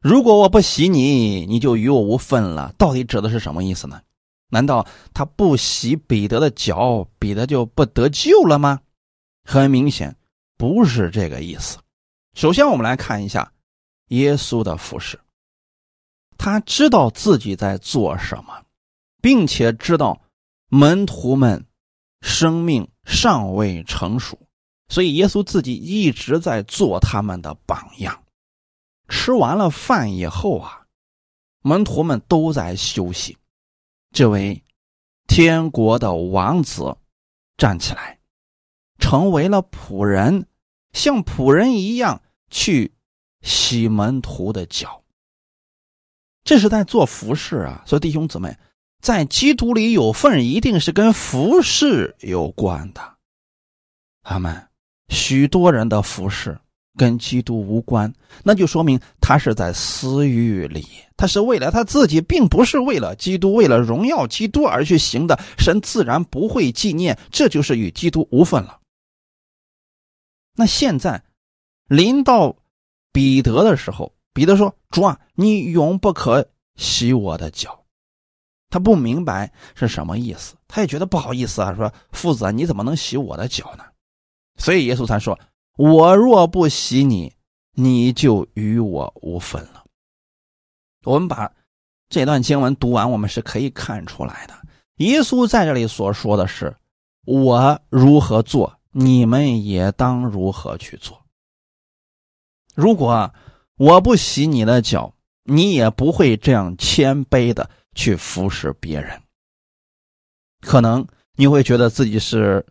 [0.00, 2.72] 如果我不洗你，你就与我无份了。
[2.76, 4.00] 到底指的是什么意思呢？
[4.48, 8.80] 难道他不洗彼得的脚，彼得就不得救了吗？
[9.44, 10.16] 很明显，
[10.56, 11.78] 不是这个意思。
[12.34, 13.52] 首先，我们来看一下
[14.08, 15.18] 耶稣的服饰。
[16.38, 18.62] 他知道自己在做什么，
[19.22, 20.20] 并且知道
[20.68, 21.64] 门徒们
[22.20, 24.38] 生命尚未成熟，
[24.88, 28.22] 所以耶稣自己一直在做他们的榜样。
[29.08, 30.86] 吃完了饭以后啊，
[31.62, 33.36] 门徒们都在休息。
[34.16, 34.64] 这位
[35.26, 36.96] 天国的王子
[37.58, 38.18] 站起来，
[38.98, 40.46] 成为了仆人，
[40.94, 42.94] 像仆人一样去
[43.42, 45.04] 洗门徒的脚。
[46.44, 47.82] 这是在做服饰啊！
[47.84, 48.56] 所以弟兄姊妹，
[49.02, 53.18] 在基督里有份，一定是跟服饰有关的。
[54.22, 54.70] 他们
[55.10, 56.58] 许多人的服饰。
[56.96, 60.84] 跟基督无关，那就说明他是在私欲里，
[61.16, 65.38] 他是为了他自己，并不是为了基督，为了荣耀基督而去行的。
[65.58, 68.80] 神自然不会纪念，这就是与基督无分了。
[70.54, 71.22] 那现在
[71.86, 72.56] 临到
[73.12, 77.84] 彼得的时候，彼得说：“主啊，你永不可洗我的脚。”
[78.70, 83.84] 他不明白是什么意思，他也觉得不好意思啊，说：“父子，你怎么能洗我的脚呢？”
[84.56, 85.38] 所以耶稣才说。
[85.76, 87.34] 我若不洗你，
[87.72, 89.84] 你就与我无分了。
[91.04, 91.52] 我们把
[92.08, 94.54] 这段经文读完，我们是可以看出来的。
[94.96, 96.74] 耶稣在这里所说的是
[97.26, 101.22] ：“我如何做，你们也当如何去做。”
[102.74, 103.32] 如果
[103.76, 109.22] 我不洗你的脚，你也不会这样谦卑的去服侍别人。
[110.62, 112.64] 可能你会觉得自己是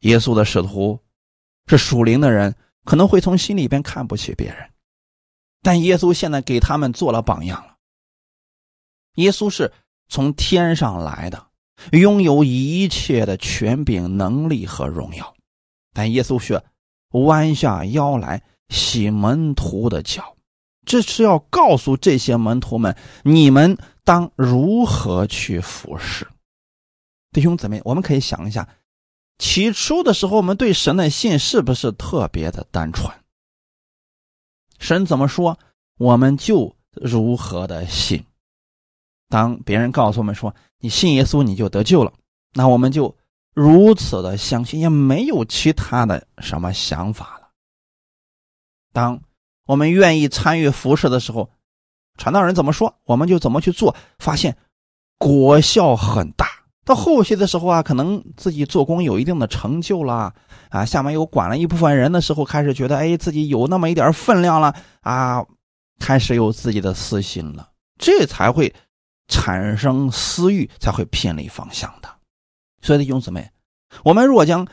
[0.00, 1.00] 耶稣的使徒。
[1.66, 4.70] 是属灵的人可能会从心里边看不起别人，
[5.62, 7.76] 但耶稣现在给他们做了榜样了。
[9.16, 9.72] 耶稣是
[10.08, 11.46] 从天上来的，
[11.92, 15.34] 拥有一切的权柄、能力和荣耀，
[15.92, 16.62] 但耶稣却
[17.10, 20.36] 弯下腰来洗门徒的脚，
[20.84, 26.26] 这是要告诉这些门徒们：你们当如何去服侍
[27.30, 27.80] 弟兄姊妹。
[27.84, 28.68] 我们可以想一下。
[29.42, 33.12] 起初的时候，我们对神的信是不是特别的单纯？
[34.78, 35.58] 神怎么说，
[35.98, 38.24] 我们就如何的信。
[39.28, 42.12] 当别人告诉我们说你信耶稣你就得救了，
[42.52, 43.16] 那我们就
[43.52, 47.50] 如此的相信，也没有其他的什么想法了。
[48.92, 49.20] 当
[49.66, 51.50] 我们愿意参与服侍的时候，
[52.16, 54.56] 传道人怎么说，我们就怎么去做，发现
[55.18, 56.61] 果效很大。
[56.84, 60.34] 到后期的时候啊，可能自己做工有一定的成就了
[60.68, 65.44] 啊，下面又管了一部分人的时候，开始觉得哎，自己有那么一点分量了啊，
[66.00, 67.68] 开始有自己的私心了，
[67.98, 68.74] 这才会
[69.28, 72.08] 产生私欲，才会偏离方向的。
[72.80, 73.48] 所以弟兄姊妹，
[74.02, 74.66] 我们若将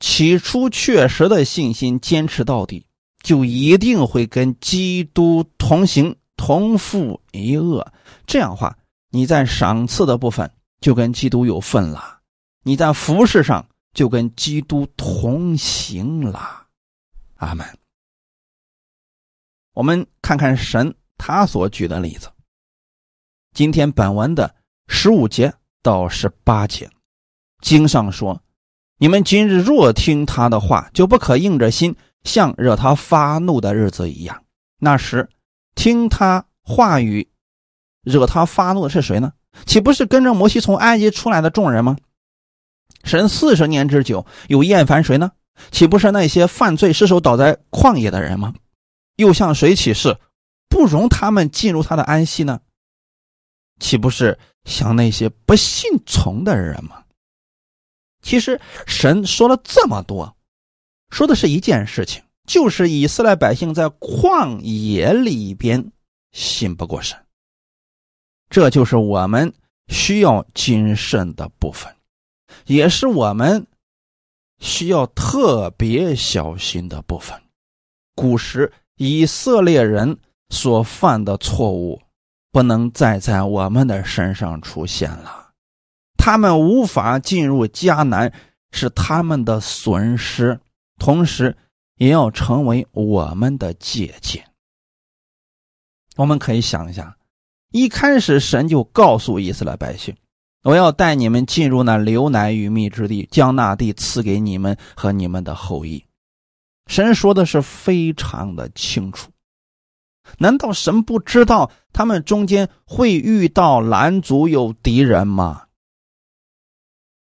[0.00, 2.84] 起初确实的信心坚持到底，
[3.22, 7.90] 就一定会跟基督同行，同负一恶。
[8.26, 8.76] 这样的话，
[9.08, 10.50] 你在赏赐的部分。
[10.84, 12.20] 就跟基督有份了，
[12.62, 16.66] 你在服饰上就跟基督同行了，
[17.36, 17.66] 阿门。
[19.72, 22.30] 我们看看神他所举的例子。
[23.54, 24.54] 今天本文的
[24.86, 26.90] 十五节到十八节，
[27.62, 28.38] 经上说，
[28.98, 34.44] 你们今日若听他的话，就不可硬着心，像惹他发怒的日子一样。
[34.80, 35.30] 那时
[35.74, 37.26] 听他话语、
[38.02, 39.32] 惹他发怒的是谁呢？
[39.66, 41.96] 岂不是跟着摩西从埃及出来的众人吗？
[43.04, 45.32] 神四十年之久，有厌烦谁呢？
[45.70, 48.54] 岂不是那些犯罪失手倒在旷野的人吗？
[49.16, 50.16] 又向谁起誓，
[50.68, 52.60] 不容他们进入他的安息呢？
[53.78, 57.04] 岂不是向那些不信从的人吗？
[58.22, 60.36] 其实神说了这么多，
[61.10, 65.92] 说的是一件事情，就是以色列百姓在旷野里边
[66.32, 67.23] 信不过神。
[68.54, 69.52] 这就是我们
[69.88, 71.92] 需要谨慎的部分，
[72.66, 73.66] 也是我们
[74.60, 77.36] 需要特别小心的部分。
[78.14, 80.16] 古时以色列人
[80.50, 82.00] 所犯的错误。
[82.52, 85.50] 不能再在我们的身上出现了，
[86.16, 88.32] 他们无法进入迦南
[88.70, 90.60] 是他们的损失，
[91.00, 91.56] 同时
[91.96, 94.48] 也要成为我们的借鉴。
[96.14, 97.16] 我们可以想一下，
[97.74, 100.14] 一开始神就告诉以色列百姓
[100.62, 106.04] ：“我要带你们进入那流奶与蜜之地，将那地赐给你们和你们的后裔。”
[106.86, 109.28] 神说的是非常的清楚。
[110.38, 115.64] 难道神不知道他们中间会遇到拦阻有敌人吗？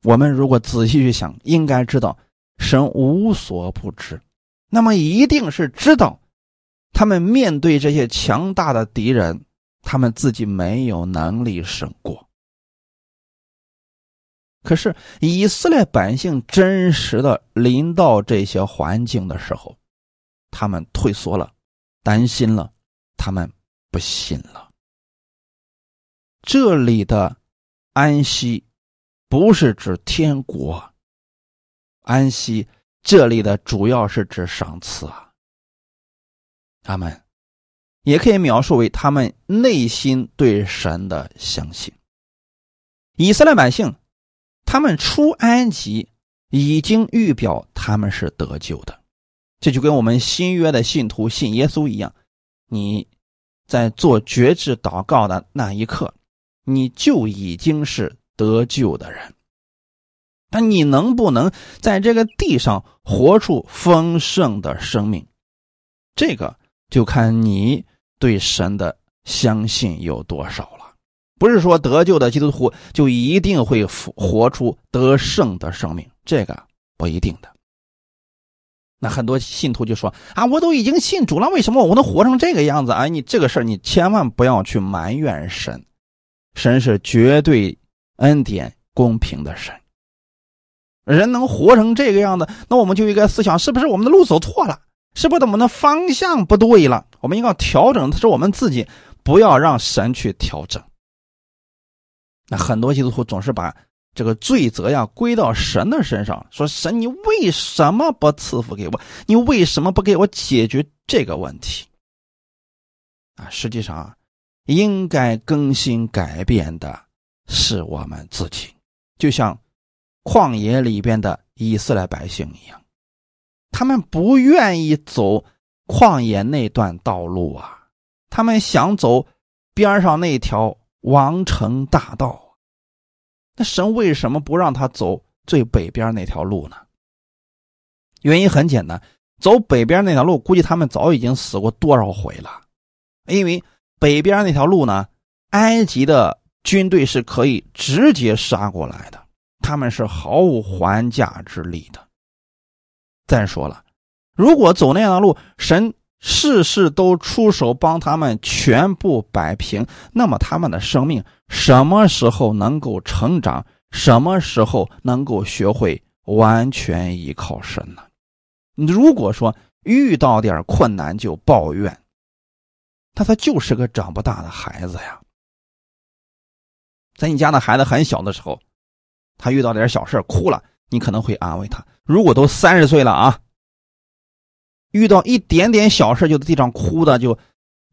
[0.03, 2.15] 我们如果仔细去想，应该知道
[2.59, 4.21] 神无所不知，
[4.69, 6.19] 那么一定是知道
[6.93, 9.41] 他们面对这些强大的敌人，
[9.89, 12.27] 他们自己没有能力胜过。
[14.63, 19.77] 可是以色列百姓真实的临到这些环境的时候，
[20.51, 21.53] 他们退缩了，
[22.03, 22.73] 担心了。
[23.15, 23.49] 他们
[23.89, 24.69] 不信了。
[26.41, 27.37] 这里的
[27.93, 28.67] 安息
[29.29, 30.93] 不是指天国，
[32.01, 32.67] 安息
[33.01, 35.31] 这里的主要是指赏赐啊。
[36.81, 37.23] 他们
[38.07, 41.93] 也可以描述为他们内心对神的相信。
[43.17, 43.93] 以色列百姓，
[44.63, 46.07] 他们出埃及
[46.49, 48.97] 已经预表他们是得救的，
[49.59, 52.15] 这就跟我们新约的信徒信耶稣一样。
[52.69, 53.05] 你
[53.67, 56.13] 在做绝志祷告的那一刻，
[56.63, 59.33] 你就已经是得救的人。
[60.49, 61.51] 但你能不能
[61.81, 65.27] 在这个地上活出丰盛的生命，
[66.15, 66.57] 这个
[66.89, 67.85] 就看你
[68.19, 70.93] 对神的相信有多少了。
[71.39, 76.63] 不是说得救的基督徒就一定会活出得胜的生命，这个
[76.97, 77.49] 不一定的。
[78.99, 85.85] 那很多信徒就说：“啊，我都已经信主了，为什么我能活成这个样子？”哎，你这个事儿，你千万不要去埋怨神，
[86.55, 87.77] 神是绝对
[88.15, 89.75] 恩典公平的神。
[91.05, 94.81] 人能活成这个样子，那我们就应该思想：是不是我们的路走错了？
[95.17, 97.07] 是不是我们的方向不对了？
[97.19, 98.87] 我们应该调整，是我们自己，
[99.23, 100.81] 不要让神去调整。
[102.47, 103.75] 那很多基督徒总是把。
[104.15, 106.43] 这个罪责呀，归到神的身上。
[106.49, 108.99] 说神，你为什么不赐福给我？
[109.27, 111.85] 你为什么不给我解决这个问题？
[113.35, 114.17] 啊，实际上，
[114.65, 116.99] 应该更新改变的
[117.47, 118.69] 是我们自己。
[119.19, 119.55] 就像
[120.23, 122.81] 旷野里边的以色列百姓一样，
[123.77, 125.45] 他们不愿意走
[125.85, 127.77] 旷野那段道路啊，
[128.27, 129.23] 他们想走
[129.75, 132.57] 边上那条王城大道。
[133.55, 136.75] 那神为什么不让他走最北边那条路呢？
[138.23, 138.99] 原因很简单，
[139.39, 142.49] 走北边那条路，估计他们早已经死过多少回了。
[143.27, 143.63] 因为
[143.99, 145.05] 北边那条路呢，
[145.51, 149.23] 埃及的军队是可以直接杀过来的，
[149.59, 152.06] 他们是毫无还价之力的。
[153.27, 153.83] 再说了，
[154.33, 155.93] 如果走那样的路，神。
[156.19, 163.63] 事事都出手帮他们全部摆平，那么他们的生命什么时候能够成长？
[163.91, 168.01] 什么时候能够学会完全依靠神呢？
[168.75, 171.95] 如果说遇到点困难就抱怨，
[173.13, 175.21] 那他就是个长不大的孩子呀。
[177.15, 178.59] 在你家的孩子很小的时候，
[179.37, 181.85] 他遇到点小事哭了，你可能会安慰他。
[182.07, 183.39] 如果都三十岁了啊。
[184.91, 187.37] 遇到一点点小事就在地上哭的，就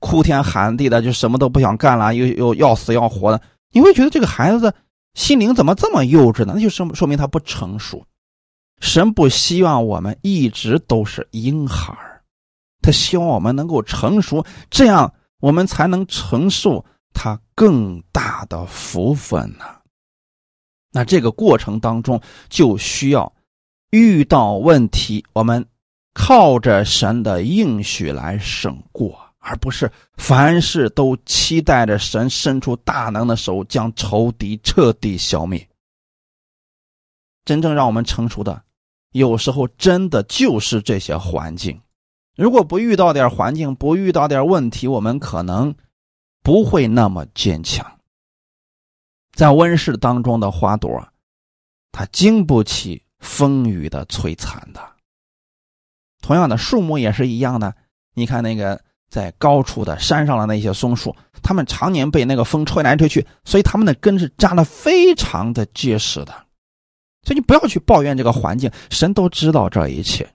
[0.01, 3.41] 哭天喊地的，就什么都不想干了，又又要死要活的。
[3.73, 4.73] 你会觉得这个孩子
[5.15, 6.53] 心灵怎么这么幼稚呢？
[6.55, 8.07] 那就说说明他不成熟。
[8.81, 11.97] 神不希望我们一直都是婴孩
[12.81, 19.65] 他希望我们能够成熟，这样我们才能承受他更大的福分呢。
[20.93, 23.33] 那这个过程当中就需要
[23.95, 25.65] 遇到问题，我们
[26.15, 35.65] 靠着神的应许来胜过，而不是凡事都期待着神伸出大能的手，将仇敌彻底消灭。
[37.45, 38.65] 真正让我们成熟的，
[39.13, 41.81] 有时候真的就是这些环境。
[42.35, 45.73] 如果不遇到点环境，不遇到点问题，我们可能
[46.43, 48.01] 不会那么坚强。
[49.35, 51.09] 在温室当中的花朵，
[51.93, 54.81] 它经不起风雨的摧残的。
[56.21, 57.75] 同样的，树木也是一样的。
[58.15, 66.33] 你看那个在高处的山上的那些松树，它们常年被那个风吹来吹去，所以它们的根是扎的非常的结实的。
[67.23, 70.29] 所以你不要去抱怨这个环境，神都知道这一切，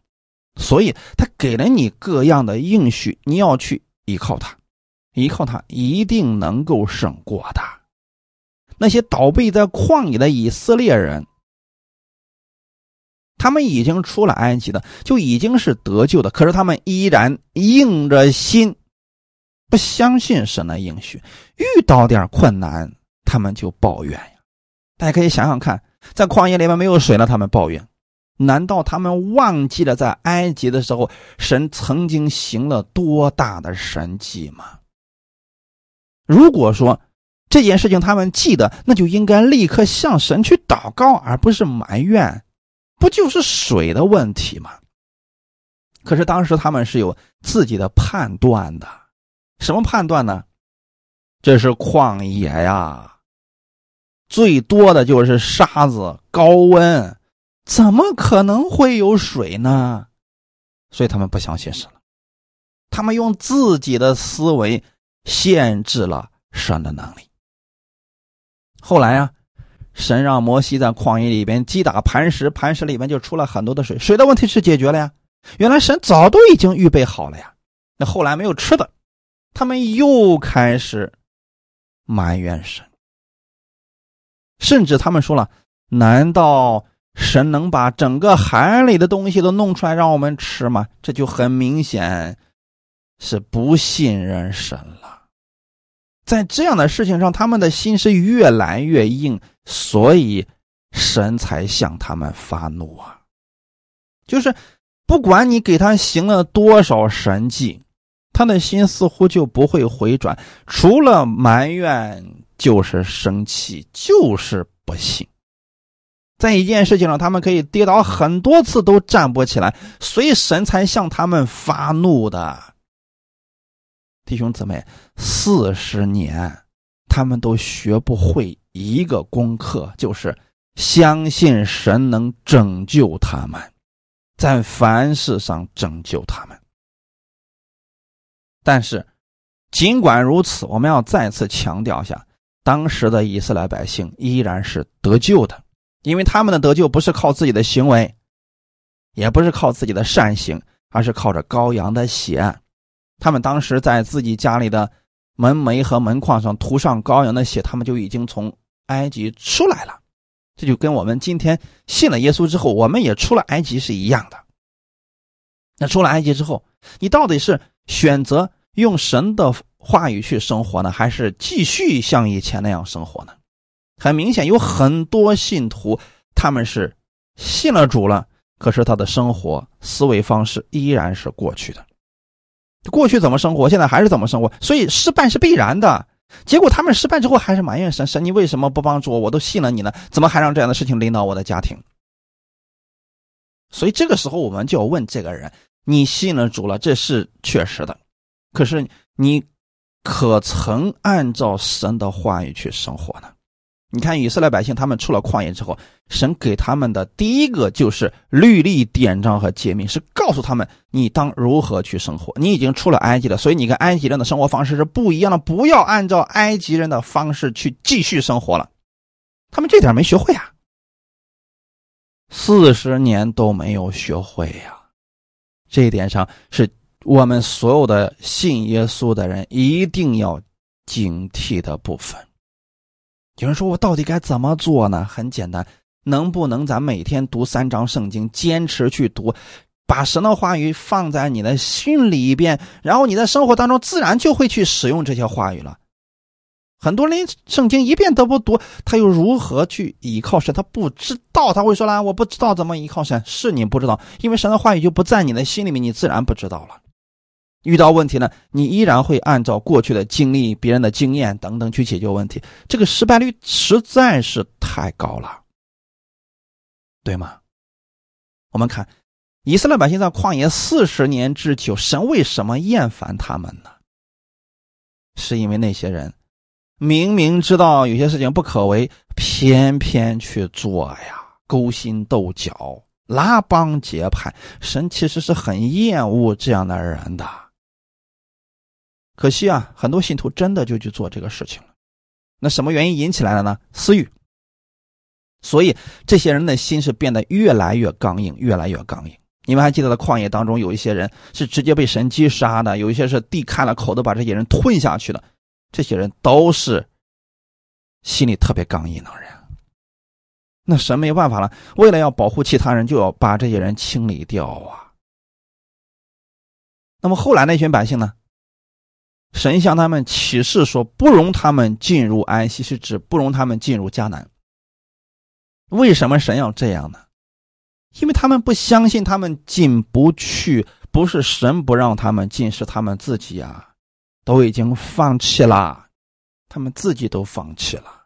[0.60, 4.58] 所以他给了你各样的应许，你要去依靠他，
[5.14, 7.62] 依靠他一定能够胜过的。
[8.80, 11.26] 那些倒闭在旷野的以色列人，
[13.40, 18.76] 他们已经出了埃及的，就已经是得救的，可是他们依然硬着心，
[19.68, 21.20] 不相信神的应许，
[21.56, 22.92] 遇到点困难，
[23.26, 24.32] 他们就抱怨呀。
[24.98, 25.82] 大家可以想想看。
[26.14, 27.86] 在旷野里面没有水了，他们抱怨。
[28.38, 34.80] 难道他们忘记了在埃及的时候，神曾经行了多大的神迹吗？
[36.26, 37.02] 如果说
[37.50, 42.42] 这件事情他们记得，那就应该立刻向神去祷告，而不是埋怨。
[43.00, 44.72] 不就是水的问题吗？
[46.04, 48.88] 可是当时他们是有自己的判断的，
[49.60, 50.43] 什么判断呢？
[51.41, 53.18] 这是旷野呀。
[54.28, 57.18] 最多的就是沙子，高温，
[57.66, 60.08] 怎么可能会有水呢？
[60.91, 62.00] 所以他们不相信神了，
[62.89, 64.84] 他们用自己的思维
[65.26, 67.30] 限制了神的能力。
[68.82, 69.34] 后来啊，
[70.00, 75.12] 神让摩西在旷野里边击打磐石，磐石里面就出了很多的水，水的问题是解决了呀。
[75.58, 77.54] 原来神早都已经预备好了呀。
[77.97, 78.89] 那后来没有吃的，
[79.54, 81.12] 他们又开始
[82.06, 82.86] 埋怨神。
[84.60, 85.50] 甚至他们说了
[85.91, 86.86] ：“难道
[87.16, 92.38] 神能把整个海里的东西都弄出来让我们吃吗？”这就很明显
[93.20, 95.18] 是不信任神了。
[96.30, 100.45] 在这样的事情上，他们的心是越来越硬，所以
[100.91, 103.19] 神才向他们发怒啊！
[104.27, 104.53] 就是
[105.07, 107.82] 不管你给他行了多少神迹，
[108.32, 112.23] 他的心似乎就不会回转，除了埋怨。
[112.59, 115.25] 就是生气，就是不信。
[116.38, 122.61] 在一件事情上，他们可以跌倒很多次都站不起来，所以神才向他们发怒的。
[124.30, 126.55] 弟兄姊妹，四十年，
[127.07, 130.38] 他们都学不会一个功课，就是
[130.75, 133.59] 相信神能拯救他们，
[134.38, 136.55] 在凡事上拯救他们。
[138.63, 139.03] 但是，
[139.71, 142.23] 尽管如此，我们要再次强调一下。
[142.63, 145.63] 当时的以色列百姓依然是得救的，
[146.03, 148.15] 因为他们的得救不是靠自己的行为，
[149.15, 152.59] 也不是靠自己的善行，而是靠着羔羊的血。
[153.20, 154.89] 他们当时在自己家里的
[155.36, 158.51] 门楣和门框上涂上羔羊的血，他们就已经从
[158.88, 159.99] 埃及出来了。
[160.55, 164.38] 这就跟我们今天信了耶稣之后，我们也出了埃及是一样的。
[165.78, 166.63] 那出了埃及之后，
[166.99, 169.53] 你到底是选择用神的？
[169.82, 173.32] 话语去生活呢，还是继续像以前那样生活呢？
[173.95, 175.97] 很明显，有很多信徒
[176.36, 176.93] 他们是
[177.38, 181.86] 信了主了，可是他的生活思维方式依然是过去的。
[182.91, 186.07] 过去怎么生活，现在还是怎么生活，所以失败是必然的。
[186.45, 189.19] 结果他们失败之后还是埋怨神：神，你为什么不帮助我？
[189.19, 191.77] 我都信了你呢，怎么还让这样的事情领导我的家庭？
[193.69, 195.51] 所以这个时候我们就要问这个人：
[195.86, 197.97] 你信了主了，这是确实的，
[198.53, 199.43] 可是你。
[200.01, 203.27] 可曾按照神的话语去生活呢？
[203.92, 205.78] 你看以色列百姓，他们出了旷野之后，
[206.10, 212.32] 神给他们的第一个就是律例典章和诫命，是告诉他们你当如何去生活。
[212.40, 218.70] 你已经出了埃及了，所以你跟埃及人的生活方式是不一样的，不要按照埃及人的方式去继续生活了。
[219.52, 220.52] 他们这点没学会啊，
[222.30, 224.78] 四十年都没有学会呀，
[225.70, 226.70] 这一点上是。
[227.06, 230.40] 我们所有的信耶稣的人一定要
[230.86, 232.20] 警惕的部分。
[233.40, 235.66] 有人说：“我到底该怎么做呢？”很简单，
[236.04, 239.34] 能不能咱每天读三章圣经，坚持去读，
[239.88, 245.78] 把神的话语放在你的心里边，然后你在生活当中自然就会去使用这些话语了。
[246.82, 250.54] 很多人圣经一遍都不读，他又如何去依靠神？
[250.54, 256.82] 他不知道，他会说啦：“我不知道怎么依靠神。”是你不知道，因为神的话语就不在你的心里面，你自然不知道了。
[257.64, 265.41] 遇到问题呢，你依然会按照过去的经历、别人的经验等等去解决问题，这个失败率实在是太高了，
[267.03, 267.39] 对吗？
[268.51, 268.88] 我们看
[269.43, 273.70] 以色列百姓在旷野四十年之久，神为什么厌烦他们呢？
[275.16, 276.14] 是因为那些人。
[276.82, 284.34] 明明知道有些事情不可为，偏偏去做呀，勾心斗角、拉帮结派。
[284.62, 287.30] 神其实是很厌恶这样的人的。
[289.20, 291.67] 可惜啊，很多信徒真的就去做这个事情了。
[292.39, 293.59] 那什么原因引起来的呢？
[293.74, 294.09] 私欲。
[295.41, 295.76] 所以
[296.07, 299.13] 这些人的心是变得越来越刚硬，越来越刚硬。
[299.43, 305.22] 你们还记得，在旷野当中，有一些人是直接被神击杀的，有一些是地开了口都把这些人吞下去的。
[305.74, 306.88] 这些人都是
[308.03, 309.30] 心里特别刚硬的人，
[310.63, 314.93] 那神没办法了，为了要保护其他人，就要把这些人清理掉啊。
[317.01, 318.13] 那么后来那群百姓呢？
[319.34, 324.30] 神向他们启示说，不容他们进入安息，是指不容他们进入迦南。
[325.69, 326.99] 为什么神要这样呢？
[327.99, 333.65] 因为他们不相信他们进不去，不是神不让他们进，是他们自己啊。
[334.25, 335.89] 都已经放弃了，
[336.47, 338.05] 他们自己都放弃了。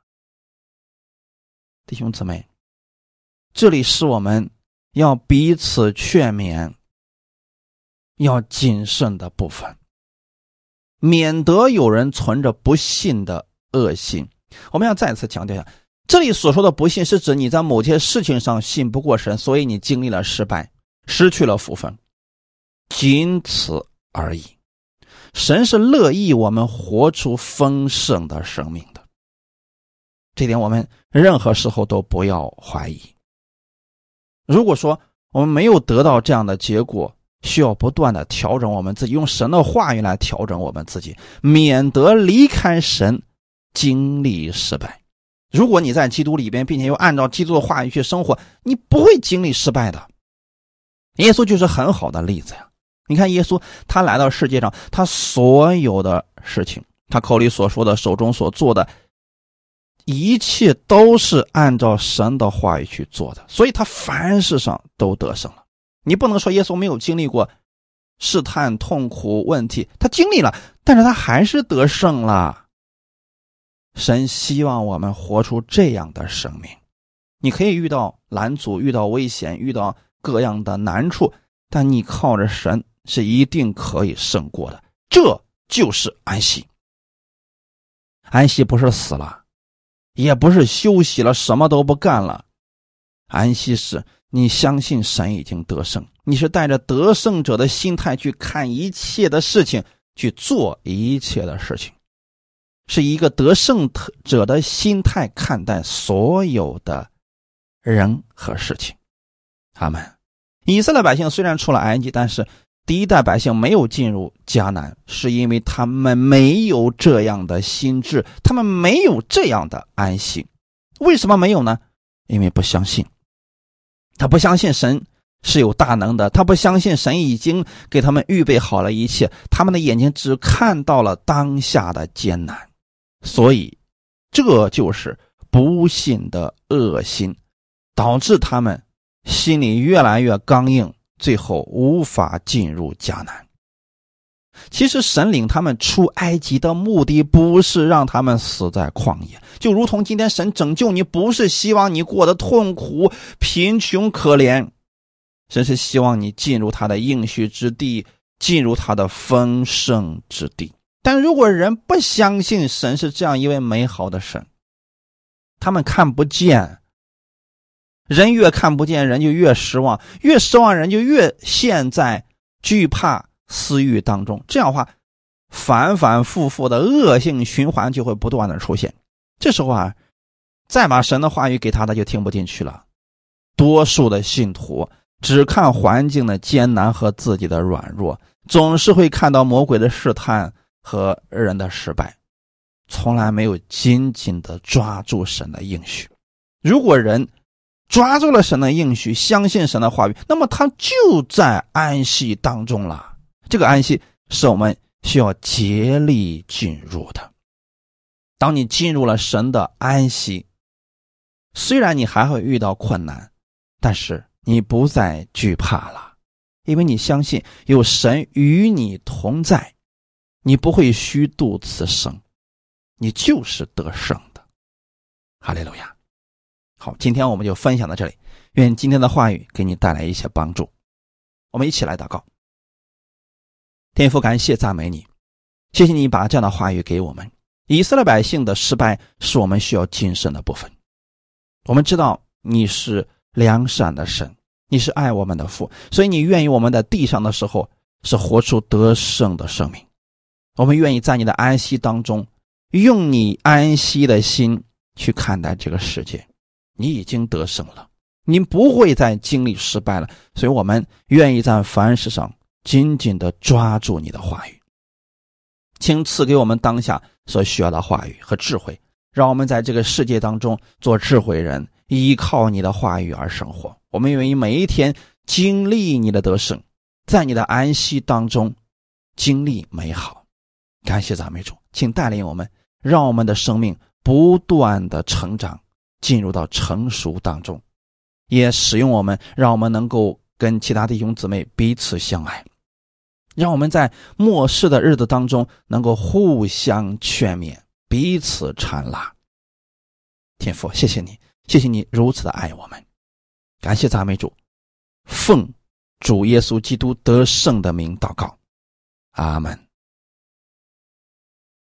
[1.86, 2.48] 弟兄姊妹，
[3.54, 4.50] 这里是我们
[4.94, 6.74] 要彼此劝勉、
[8.18, 9.76] 要谨慎的部分，
[11.04, 14.26] 免得有人存着不信的恶心。
[14.72, 15.68] 我们要再次强调一下，
[16.08, 20.72] 这里所说的不信，是指你在某些事情上信不过神，所以你经历了失败，
[21.06, 21.98] 失去了福分，
[22.88, 24.44] 仅此而已。
[25.34, 29.06] 神是乐意我们活出丰盛的生命的，
[30.36, 33.02] 这点我们任何时候都不要怀疑。
[34.46, 35.02] 如果说
[35.34, 37.14] 我们没有得到这样的结果，
[37.44, 43.22] 需要不断的调整我们自己，用神的话语来调整我们自己，免得离开神，
[43.74, 45.00] 经历失败。
[45.52, 50.08] 如果你在基督里边，并且又按照基督的话语去生活，你不会经历失败的。
[51.18, 52.68] 耶稣就是很好的例子呀。
[53.08, 58.88] 你看，耶稣他来到世界上，他所有的事情，他口里所说的，手中所做的，
[60.06, 65.63] 一切都是按照神的话语去做的，所以他凡事上都得胜了。
[66.04, 67.50] 你不能说耶稣没有经历过
[68.20, 72.66] 试探、痛苦、问题，他经历了，但是他还是得胜了。
[73.96, 76.70] 神希望我们活出这样的生命。
[77.40, 81.34] 你可以遇到拦阻、遇到危险、遇到各样的难处，
[81.70, 82.84] 但你靠着神。
[83.06, 86.66] 是一定可以胜过的，这就是安息。
[88.22, 89.44] 安息不是死了，
[90.14, 92.46] 也不是休息了，什么都不干了。
[93.28, 94.06] 安息是
[94.36, 99.84] 你相信神已经得胜，你是带着得胜者的心态去看一切的事情，
[100.16, 101.94] 去做一切的事情，
[102.88, 103.88] 是一个得胜
[104.24, 107.08] 者的心态看待所有的
[107.84, 108.96] 人和事情。
[109.76, 110.04] 他们
[110.66, 112.46] 以色列百姓虽然出了埃及，但是。
[112.86, 120.46] 第一代百姓没有进入迦南，是因为他们没有这样的心智，他们没有这样的安心。
[121.00, 121.80] 为什么没有呢？
[122.28, 123.06] 因为不相信，
[124.18, 125.02] 他不相信神
[125.44, 132.58] 是有大能的，他不相信神已经给他们预备好了一切，他们的眼睛只看到了当下的艰难，
[133.24, 133.78] 所以
[134.32, 135.18] 这就是
[135.50, 137.36] 不信的恶心，
[137.96, 138.82] 导致他们
[139.26, 140.94] 心里越来越刚硬。
[141.20, 143.48] 最后无法进入迦南。
[144.70, 154.70] 其实神领他们出埃及的目的不是让他们死在旷野，就如同今天神拯救你，不是希望你过得痛苦、贫穷、可怜，
[155.50, 158.06] 神是希望你进入他的应许之地，
[158.40, 160.72] 进入他的丰盛之地。
[161.02, 164.46] 但如果人不相信神是这样一位美好的神，
[165.60, 166.80] 他们看不见。
[168.08, 172.26] 人越看不见，人就越失望；越失望，人就越陷在
[172.62, 174.44] 惧怕、私欲当中。
[174.48, 174.88] 这样的话，
[175.50, 178.94] 反反复复的恶性循环就会不断的出现。
[179.40, 179.94] 这时候啊，
[180.68, 182.84] 再把神的话语给他，他就听不进去了。
[183.56, 184.90] 多数的信徒
[185.22, 192.16] 只看环境的艰难和自己的软弱，总是会看到魔鬼的试探和人的失败，
[192.88, 196.10] 从来没有紧紧的抓住神的应许。
[196.62, 197.28] 如果人，
[197.88, 203.13] 抓住了神的应许，相信神的话语，那么他就在安息当中了。
[203.54, 207.36] 这个安息是我们需要竭力进入的。
[208.40, 210.48] 当你进入了神的安息，
[211.54, 213.32] 虽然你还会遇到困难，
[213.80, 216.18] 但是你不再惧怕了，
[216.64, 219.76] 因为你相信有神与你同在，
[220.42, 222.20] 你不会虚度此生，
[222.96, 224.44] 你就是得胜的。
[225.42, 225.96] 哈利路亚！
[226.80, 228.18] 好，今天我们就分享到这里，
[228.54, 230.68] 愿今天的话语给你带来一些帮助。
[231.52, 232.26] 我们一起来祷告。
[233.96, 235.06] 天父，感谢赞美你，
[235.74, 237.30] 谢谢你把这样的话语给我们。
[237.68, 240.70] 以色列百姓的失败是我们需要谨慎的部分。
[241.66, 244.36] 我们知道你是良善的神，
[244.68, 247.70] 你是爱我们的父，所以你愿意我们在地上的时候
[248.02, 249.80] 是活出得胜的生命。
[250.56, 252.26] 我们愿意在你的安息当中，
[252.72, 254.60] 用你安息的心
[254.96, 256.26] 去看待这个世界。
[256.76, 257.88] 你已经得胜了，
[258.26, 262.34] 你不会再经历失败了，所以我们愿意在凡事上。
[262.64, 264.62] 紧紧的抓住你的话语，
[265.80, 268.80] 请赐给我们当下所需要的话语和智慧，
[269.12, 273.76] 让我们在这个世界当中做智慧人，依靠你的话语而生活。
[273.92, 274.96] 我们愿意每一天
[275.26, 276.62] 经历你的得胜，
[277.06, 278.54] 在你的安息当中
[279.16, 280.26] 经历美好。
[280.84, 282.50] 感谢赞美主，请带领我们，
[282.82, 285.60] 让我们的生命不断的成长，
[286.02, 287.62] 进入到成熟当中，
[288.28, 292.44] 也使用我们，让我们能够跟其他弟兄姊妹彼此相爱。
[293.36, 297.58] 让我们在末世的日子当中，能够互相劝勉，
[297.88, 299.14] 彼此缠拉。
[300.38, 301.18] 天父，谢谢你，
[301.48, 302.86] 谢谢你如此的爱我们，
[303.62, 304.32] 感谢赞美主，
[305.06, 305.54] 奉
[306.00, 308.38] 主耶稣基督得胜的名祷告，
[309.12, 309.58] 阿门。